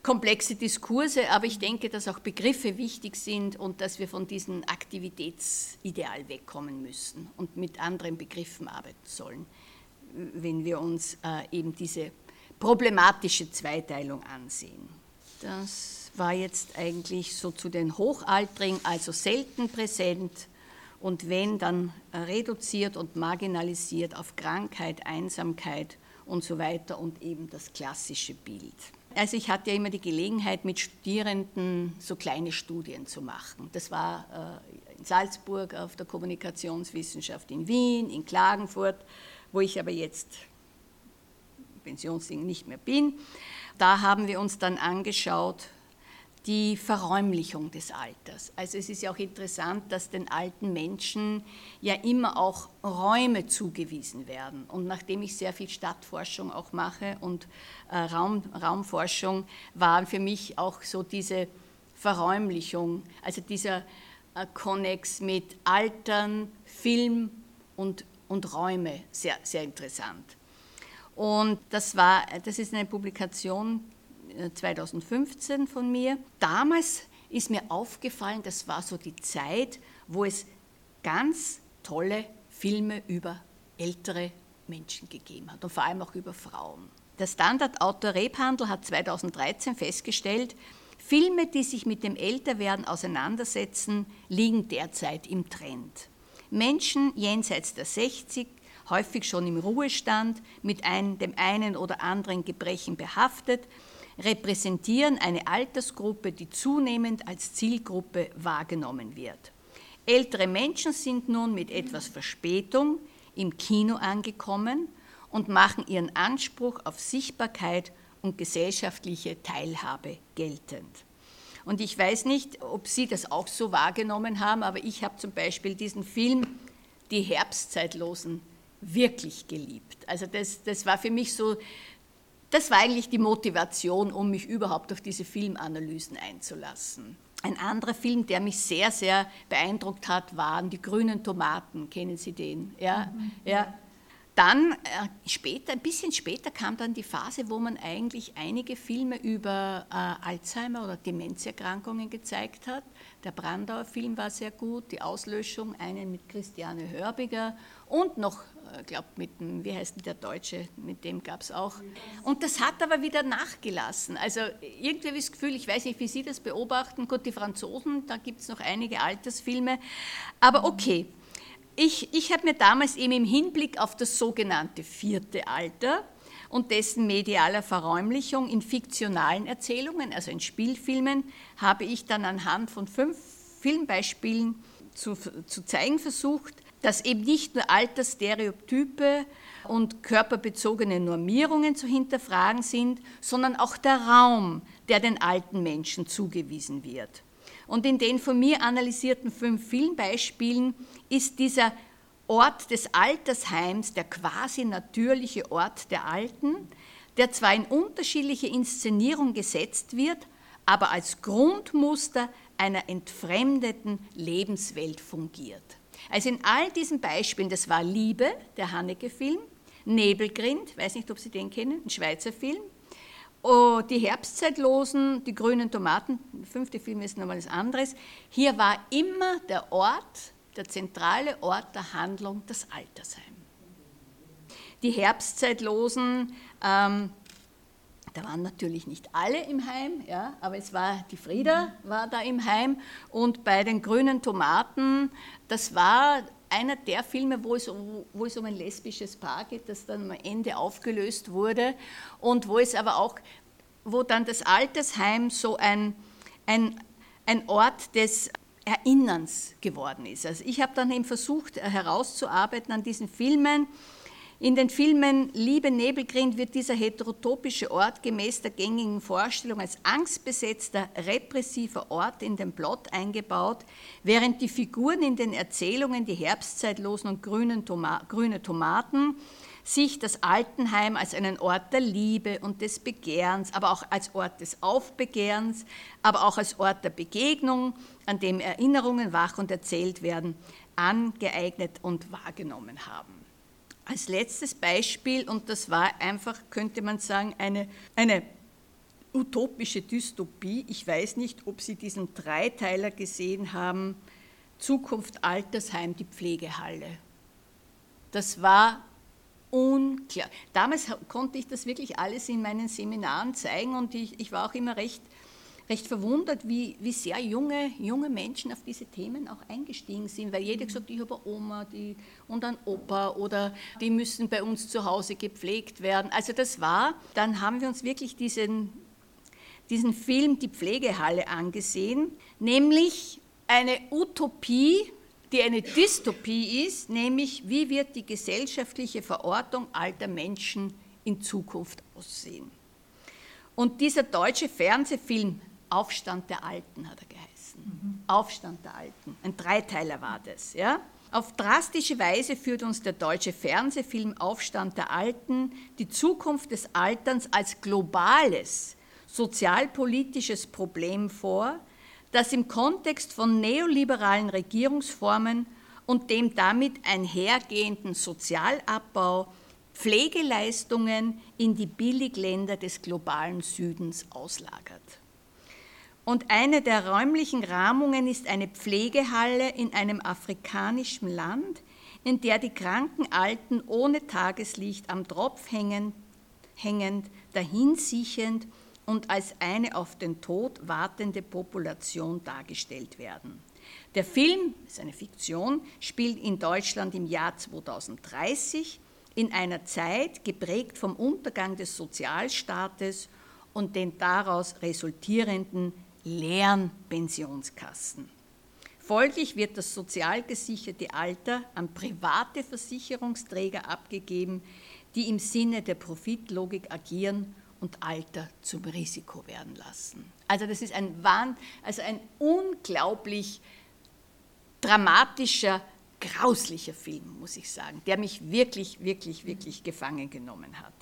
[0.02, 4.62] komplexe Diskurse, aber ich denke, dass auch Begriffe wichtig sind und dass wir von diesem
[4.64, 9.44] Aktivitätsideal wegkommen müssen und mit anderen Begriffen arbeiten sollen
[10.34, 12.10] wenn wir uns äh, eben diese
[12.58, 14.88] problematische Zweiteilung ansehen.
[15.40, 20.48] Das war jetzt eigentlich so zu den Hochaltrigen, also selten präsent
[21.00, 27.50] und wenn dann äh, reduziert und marginalisiert auf Krankheit, Einsamkeit und so weiter und eben
[27.50, 28.72] das klassische Bild.
[29.14, 33.68] Also ich hatte ja immer die Gelegenheit, mit Studierenden so kleine Studien zu machen.
[33.72, 39.04] Das war äh, in Salzburg auf der Kommunikationswissenschaft in Wien, in Klagenfurt
[39.54, 40.28] wo ich aber jetzt
[41.84, 43.14] Pensionsding nicht mehr bin.
[43.78, 45.68] Da haben wir uns dann angeschaut,
[46.46, 48.52] die Verräumlichung des Alters.
[48.56, 51.42] Also es ist ja auch interessant, dass den alten Menschen
[51.80, 54.64] ja immer auch Räume zugewiesen werden.
[54.64, 57.46] Und nachdem ich sehr viel Stadtforschung auch mache und
[57.90, 61.48] äh, Raum, Raumforschung, war für mich auch so diese
[61.94, 63.78] Verräumlichung, also dieser
[64.34, 67.30] äh, Konnex mit Altern, Film
[67.76, 70.36] und und Räume sehr, sehr interessant.
[71.14, 73.84] Und das, war, das ist eine Publikation
[74.54, 76.18] 2015 äh, von mir.
[76.38, 80.46] Damals ist mir aufgefallen, das war so die Zeit, wo es
[81.02, 83.40] ganz tolle Filme über
[83.78, 84.32] ältere
[84.66, 86.88] Menschen gegeben hat und vor allem auch über Frauen.
[87.18, 90.56] Der Standardautor Rebhandel hat 2013 festgestellt,
[90.98, 96.08] Filme, die sich mit dem Älterwerden auseinandersetzen, liegen derzeit im Trend.
[96.54, 98.46] Menschen jenseits der 60,
[98.88, 103.66] häufig schon im Ruhestand, mit ein, dem einen oder anderen Gebrechen behaftet,
[104.18, 109.52] repräsentieren eine Altersgruppe, die zunehmend als Zielgruppe wahrgenommen wird.
[110.06, 112.98] Ältere Menschen sind nun mit etwas Verspätung
[113.34, 114.88] im Kino angekommen
[115.30, 117.92] und machen ihren Anspruch auf Sichtbarkeit
[118.22, 121.03] und gesellschaftliche Teilhabe geltend.
[121.64, 125.32] Und ich weiß nicht, ob Sie das auch so wahrgenommen haben, aber ich habe zum
[125.32, 126.46] Beispiel diesen Film
[127.10, 128.40] Die Herbstzeitlosen
[128.80, 129.98] wirklich geliebt.
[130.06, 131.56] Also das, das war für mich so,
[132.50, 137.16] das war eigentlich die Motivation, um mich überhaupt auf diese Filmanalysen einzulassen.
[137.42, 141.90] Ein anderer Film, der mich sehr, sehr beeindruckt hat, waren Die grünen Tomaten.
[141.90, 142.74] Kennen Sie den?
[142.78, 143.30] Ja, mhm.
[143.44, 143.74] ja.
[144.34, 149.16] Dann äh, später, ein bisschen später kam dann die Phase, wo man eigentlich einige Filme
[149.22, 152.82] über äh, Alzheimer oder Demenzerkrankungen gezeigt hat.
[153.22, 157.56] Der Brandauer Film war sehr gut, die Auslöschung, einen mit Christiane Hörbiger
[157.86, 158.40] und noch,
[158.76, 161.76] äh, glaube, mit dem, wie heißt denn der Deutsche, mit dem gab es auch.
[162.24, 164.16] Und das hat aber wieder nachgelassen.
[164.16, 164.40] Also
[164.80, 168.04] irgendwie habe ich das Gefühl, ich weiß nicht, wie Sie das beobachten, gut, die Franzosen,
[168.08, 169.78] da gibt es noch einige Altersfilme,
[170.40, 171.06] aber okay
[171.76, 176.04] ich, ich habe mir damals eben im Hinblick auf das sogenannte vierte Alter
[176.48, 181.24] und dessen medialer Verräumlichung in fiktionalen Erzählungen, also in Spielfilmen,
[181.56, 183.16] habe ich dann anhand von fünf
[183.60, 184.62] Filmbeispielen
[184.94, 189.26] zu, zu zeigen versucht, dass eben nicht nur Altersstereotype
[189.66, 196.84] und körperbezogene Normierungen zu hinterfragen sind, sondern auch der Raum, der den alten Menschen zugewiesen
[196.84, 197.23] wird.
[197.66, 200.74] Und in den von mir analysierten fünf Filmbeispielen
[201.08, 201.72] ist dieser
[202.26, 206.68] Ort des Altersheims der quasi natürliche Ort der Alten,
[207.16, 210.26] der zwar in unterschiedliche Inszenierung gesetzt wird,
[210.66, 215.62] aber als Grundmuster einer entfremdeten Lebenswelt fungiert.
[216.10, 219.38] Also in all diesen Beispielen, das war Liebe, der Haneke-Film,
[219.84, 222.62] Nebelgrind, weiß nicht, ob Sie den kennen, ein Schweizer Film,
[223.46, 226.18] Oh, die Herbstzeitlosen, die grünen Tomaten,
[226.50, 227.94] fünfte Film ist nochmal was anderes.
[228.30, 233.36] Hier war immer der Ort, der zentrale Ort der Handlung das Altersheim.
[234.82, 237.10] Die Herbstzeitlosen, ähm,
[238.14, 242.22] Da waren natürlich nicht alle im Heim, ja, aber es war die Frieda war da
[242.22, 242.80] im Heim
[243.10, 245.10] und bei den grünen Tomaten,
[245.48, 246.22] das war
[246.54, 247.68] einer der Filme, wo es,
[248.12, 251.74] wo es um ein lesbisches Paar geht, das dann am Ende aufgelöst wurde
[252.20, 253.16] und wo es aber auch,
[253.84, 255.94] wo dann das Altersheim so ein,
[256.46, 256.80] ein,
[257.26, 258.30] ein Ort des
[258.64, 260.24] Erinnerns geworden ist.
[260.24, 263.66] Also ich habe dann eben versucht herauszuarbeiten an diesen Filmen,
[264.40, 270.88] in den Filmen Liebe Nebelgrind wird dieser heterotopische Ort gemäß der gängigen Vorstellung als angstbesetzter,
[271.06, 273.58] repressiver Ort in den Plot eingebaut,
[274.02, 279.16] während die Figuren in den Erzählungen die herbstzeitlosen und grünen Toma grüne Tomaten
[279.66, 284.42] sich das Altenheim als einen Ort der Liebe und des Begehrens, aber auch als Ort
[284.42, 285.64] des Aufbegehrens,
[286.02, 287.72] aber auch als Ort der Begegnung,
[288.04, 290.36] an dem Erinnerungen wach und erzählt werden,
[290.76, 293.13] angeeignet und wahrgenommen haben
[293.84, 298.22] als letztes Beispiel, und das war einfach, könnte man sagen, eine, eine
[299.12, 300.64] utopische Dystopie.
[300.68, 303.94] Ich weiß nicht, ob Sie diesen Dreiteiler gesehen haben,
[304.58, 306.98] Zukunft Altersheim, die Pflegehalle.
[308.10, 308.84] Das war
[309.50, 310.28] unklar.
[310.52, 314.54] Damals konnte ich das wirklich alles in meinen Seminaren zeigen und ich, ich war auch
[314.54, 315.02] immer recht
[315.68, 320.42] recht verwundert, wie, wie sehr junge, junge Menschen auf diese Themen auch eingestiegen sind, weil
[320.42, 321.96] jeder gesagt ich habe eine Oma die,
[322.28, 326.10] und einen Opa oder die müssen bei uns zu Hause gepflegt werden.
[326.12, 328.72] Also das war, dann haben wir uns wirklich diesen,
[329.70, 334.92] diesen Film Die Pflegehalle angesehen, nämlich eine Utopie,
[335.32, 342.50] die eine Dystopie ist, nämlich wie wird die gesellschaftliche Verortung alter Menschen in Zukunft aussehen.
[343.54, 345.40] Und dieser deutsche Fernsehfilm
[345.74, 347.60] Aufstand der Alten hat er geheißen.
[347.64, 348.04] Mhm.
[348.06, 349.16] Aufstand der Alten.
[349.22, 350.54] Ein Dreiteiler war das.
[350.54, 350.80] Ja?
[351.10, 357.28] Auf drastische Weise führt uns der deutsche Fernsehfilm Aufstand der Alten die Zukunft des Alterns
[357.32, 361.58] als globales sozialpolitisches Problem vor,
[362.10, 365.46] das im Kontext von neoliberalen Regierungsformen
[365.86, 369.28] und dem damit einhergehenden Sozialabbau
[369.72, 375.03] Pflegeleistungen in die Billigländer des globalen Südens auslagert.
[376.04, 381.62] Und eine der räumlichen Rahmungen ist eine Pflegehalle in einem afrikanischen Land,
[382.04, 385.94] in der die kranken Alten ohne Tageslicht am Tropf hängend,
[386.56, 388.46] hängend dahinsiechend
[388.84, 393.42] und als eine auf den Tod wartende Population dargestellt werden.
[393.94, 398.78] Der Film, ist eine Fiktion, spielt in Deutschland im Jahr 2030
[399.14, 403.08] in einer Zeit geprägt vom Untergang des Sozialstaates
[403.54, 405.72] und den daraus resultierenden
[406.04, 408.08] leeren Pensionskassen.
[408.78, 414.42] Folglich wird das sozial gesicherte Alter an private Versicherungsträger abgegeben,
[414.94, 420.12] die im Sinne der Profitlogik agieren und Alter zum Risiko werden lassen.
[420.28, 420.94] Also das ist ein,
[421.62, 423.40] also ein unglaublich
[424.60, 425.62] dramatischer,
[426.00, 430.74] grauslicher Film, muss ich sagen, der mich wirklich, wirklich, wirklich gefangen genommen hat.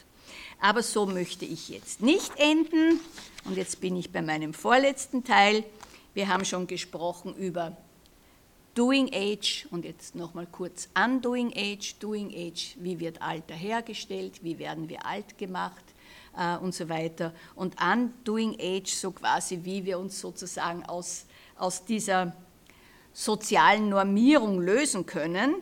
[0.60, 3.00] Aber so möchte ich jetzt nicht enden.
[3.44, 5.64] Und jetzt bin ich bei meinem vorletzten Teil.
[6.14, 7.76] Wir haben schon gesprochen über
[8.74, 11.96] Doing Age und jetzt nochmal kurz Undoing Age.
[11.98, 15.84] Doing Age, wie wird Alter hergestellt, wie werden wir alt gemacht
[16.38, 17.34] äh, und so weiter.
[17.54, 21.26] Und Undoing Age, so quasi, wie wir uns sozusagen aus,
[21.58, 22.34] aus dieser
[23.12, 25.56] sozialen Normierung lösen können.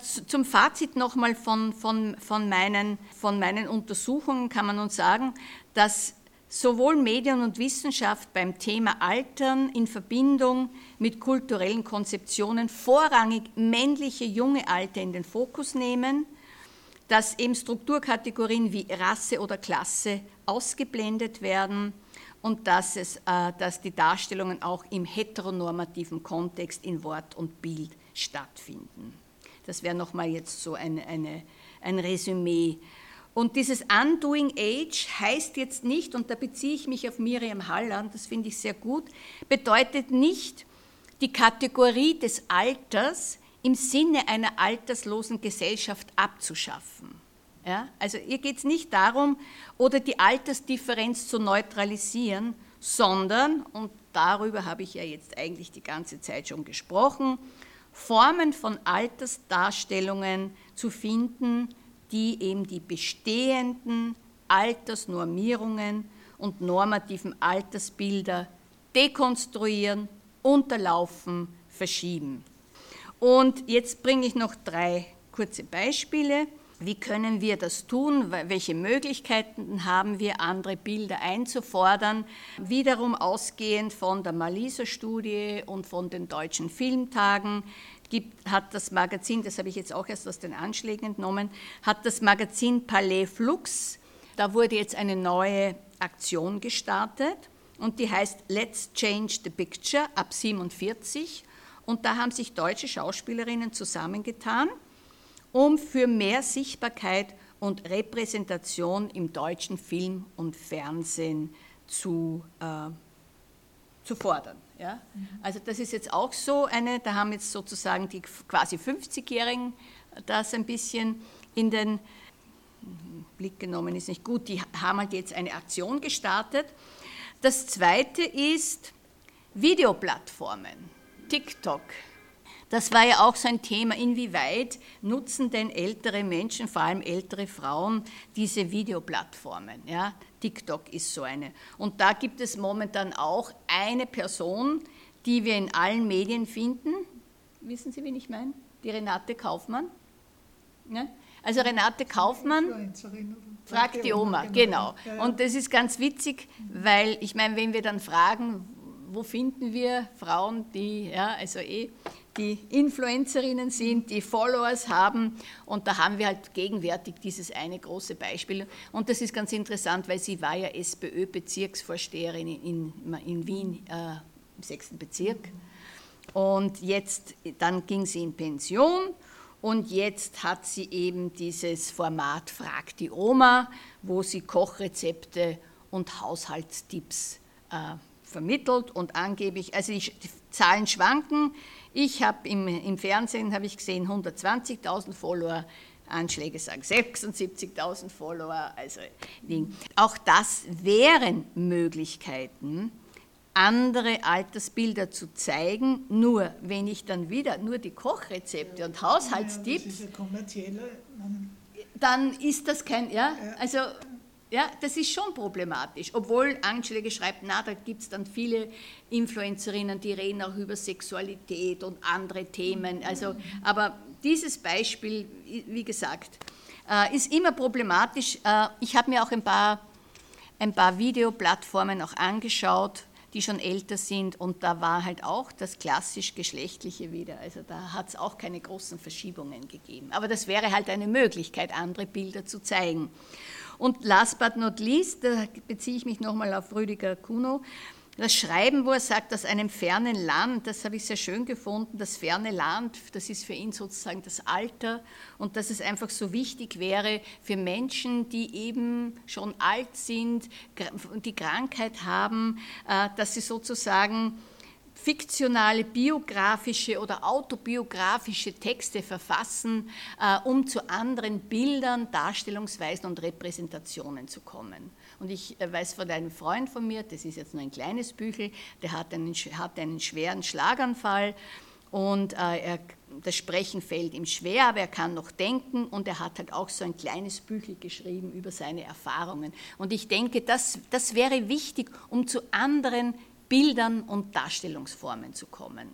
[0.00, 5.34] Zum Fazit nochmal von, von, von, meinen, von meinen Untersuchungen kann man uns sagen,
[5.72, 6.14] dass
[6.48, 14.66] sowohl Medien und Wissenschaft beim Thema Altern in Verbindung mit kulturellen Konzeptionen vorrangig männliche junge
[14.68, 16.26] Alter in den Fokus nehmen,
[17.08, 21.92] dass eben Strukturkategorien wie Rasse oder Klasse ausgeblendet werden
[22.40, 27.90] und dass, es, äh, dass die Darstellungen auch im heteronormativen Kontext in Wort und Bild
[28.12, 29.23] stattfinden.
[29.66, 31.42] Das wäre nochmal jetzt so ein, eine,
[31.80, 32.78] ein Resümee.
[33.34, 38.14] Und dieses Undoing Age heißt jetzt nicht, und da beziehe ich mich auf Miriam Halland,
[38.14, 39.04] das finde ich sehr gut,
[39.48, 40.66] bedeutet nicht
[41.20, 47.20] die Kategorie des Alters im Sinne einer alterslosen Gesellschaft abzuschaffen.
[47.66, 47.88] Ja?
[47.98, 49.38] Also hier geht es nicht darum,
[49.78, 56.20] oder die Altersdifferenz zu neutralisieren, sondern, und darüber habe ich ja jetzt eigentlich die ganze
[56.20, 57.38] Zeit schon gesprochen,
[57.94, 61.68] Formen von Altersdarstellungen zu finden,
[62.10, 64.16] die eben die bestehenden
[64.48, 68.48] Altersnormierungen und normativen Altersbilder
[68.94, 70.08] dekonstruieren,
[70.42, 72.44] unterlaufen, verschieben.
[73.20, 76.46] Und jetzt bringe ich noch drei kurze Beispiele.
[76.80, 78.30] Wie können wir das tun?
[78.30, 82.24] Welche Möglichkeiten haben wir, andere Bilder einzufordern?
[82.58, 87.62] Wiederum ausgehend von der Maliser-Studie und von den deutschen Filmtagen
[88.10, 91.50] gibt, hat das Magazin, das habe ich jetzt auch erst aus den Anschlägen entnommen,
[91.82, 93.98] hat das Magazin Palais Flux,
[94.36, 100.34] da wurde jetzt eine neue Aktion gestartet und die heißt Let's Change the Picture ab
[100.34, 101.44] 47
[101.86, 104.68] und da haben sich deutsche Schauspielerinnen zusammengetan
[105.54, 111.54] um für mehr Sichtbarkeit und Repräsentation im deutschen Film und Fernsehen
[111.86, 112.90] zu, äh,
[114.02, 114.56] zu fordern.
[114.80, 115.00] Ja?
[115.14, 115.28] Mhm.
[115.42, 119.74] Also das ist jetzt auch so eine, da haben jetzt sozusagen die quasi 50-Jährigen
[120.26, 121.22] das ein bisschen
[121.54, 122.00] in den
[123.38, 126.66] Blick genommen, ist nicht gut, die haben halt jetzt eine Aktion gestartet.
[127.42, 128.92] Das zweite ist
[129.54, 130.90] Videoplattformen,
[131.28, 131.82] TikTok,
[132.74, 137.46] das war ja auch so ein Thema, inwieweit nutzen denn ältere Menschen, vor allem ältere
[137.46, 138.02] Frauen,
[138.34, 139.82] diese Videoplattformen.
[139.86, 140.12] Ja?
[140.40, 141.52] TikTok ist so eine.
[141.78, 144.82] Und da gibt es momentan auch eine Person,
[145.24, 146.90] die wir in allen Medien finden.
[147.60, 148.52] Wissen Sie, wen ich meine?
[148.82, 149.86] Die Renate Kaufmann.
[150.90, 151.06] Ja?
[151.44, 152.92] Also Renate Kaufmann
[153.66, 154.96] fragt die Oma, genau.
[155.04, 155.24] genau.
[155.24, 158.68] Und das ist ganz witzig, weil ich meine, wenn wir dann fragen,
[159.12, 161.92] wo finden wir Frauen, die, ja, also eh
[162.36, 165.36] die Influencerinnen sind, die Followers haben.
[165.66, 168.66] Und da haben wir halt gegenwärtig dieses eine große Beispiel.
[168.92, 172.92] Und das ist ganz interessant, weil sie war ja SPÖ-Bezirksvorsteherin in,
[173.26, 174.16] in Wien äh,
[174.56, 175.48] im sechsten Bezirk.
[176.32, 179.14] Und jetzt, dann ging sie in Pension
[179.60, 183.70] und jetzt hat sie eben dieses Format Frag die Oma,
[184.02, 185.58] wo sie Kochrezepte
[185.90, 187.38] und Haushaltstipps
[187.70, 190.12] äh, vermittelt und angeblich, also die
[190.54, 191.52] Zahlen schwanken,
[191.92, 195.64] ich habe im, im Fernsehen habe ich gesehen 120.000 Follower,
[196.08, 198.72] Anschläge sagen 76.000 Follower.
[198.76, 199.00] Also
[199.96, 202.92] auch das wären Möglichkeiten,
[203.54, 206.04] andere Altersbilder zu zeigen.
[206.08, 210.08] Nur wenn ich dann wieder nur die Kochrezepte und Haushaltstipps,
[211.94, 213.78] dann ist das kein, ja, also
[214.50, 218.68] ja, das ist schon problematisch, obwohl Anschläge schreibt, na, da gibt es dann viele
[219.10, 223.02] Influencerinnen, die reden auch über Sexualität und andere Themen.
[223.04, 225.28] Also, aber dieses Beispiel,
[225.66, 226.38] wie gesagt,
[226.88, 228.38] äh, ist immer problematisch.
[228.44, 229.80] Äh, ich habe mir auch ein paar,
[230.58, 235.78] ein paar Videoplattformen auch angeschaut, die schon älter sind und da war halt auch das
[235.80, 237.38] klassisch Geschlechtliche wieder.
[237.40, 240.12] Also da hat es auch keine großen Verschiebungen gegeben.
[240.12, 243.10] Aber das wäre halt eine Möglichkeit, andere Bilder zu zeigen.
[243.78, 247.62] Und last but not least, da beziehe ich mich nochmal auf Rüdiger Kuno,
[248.16, 251.98] das Schreiben, wo er sagt, aus einem fernen Land, das habe ich sehr schön gefunden,
[251.98, 255.02] das ferne Land, das ist für ihn sozusagen das Alter
[255.36, 260.48] und dass es einfach so wichtig wäre für Menschen, die eben schon alt sind
[261.12, 262.58] und die Krankheit haben,
[262.88, 264.38] äh, dass sie sozusagen
[264.94, 269.90] fiktionale, biografische oder autobiografische Texte verfassen,
[270.20, 274.90] äh, um zu anderen Bildern, Darstellungsweisen und Repräsentationen zu kommen.
[275.18, 278.12] Und ich äh, weiß von einem Freund von mir, das ist jetzt nur ein kleines
[278.12, 278.50] Büchel,
[278.82, 281.34] der hat einen, hat einen schweren Schlaganfall
[281.90, 282.78] und äh, er,
[283.22, 286.68] das Sprechen fällt ihm schwer, aber er kann noch denken und er hat halt auch
[286.68, 289.52] so ein kleines Büchel geschrieben über seine Erfahrungen.
[289.78, 293.14] Und ich denke, das, das wäre wichtig, um zu anderen
[293.54, 295.86] Bildern und Darstellungsformen zu kommen.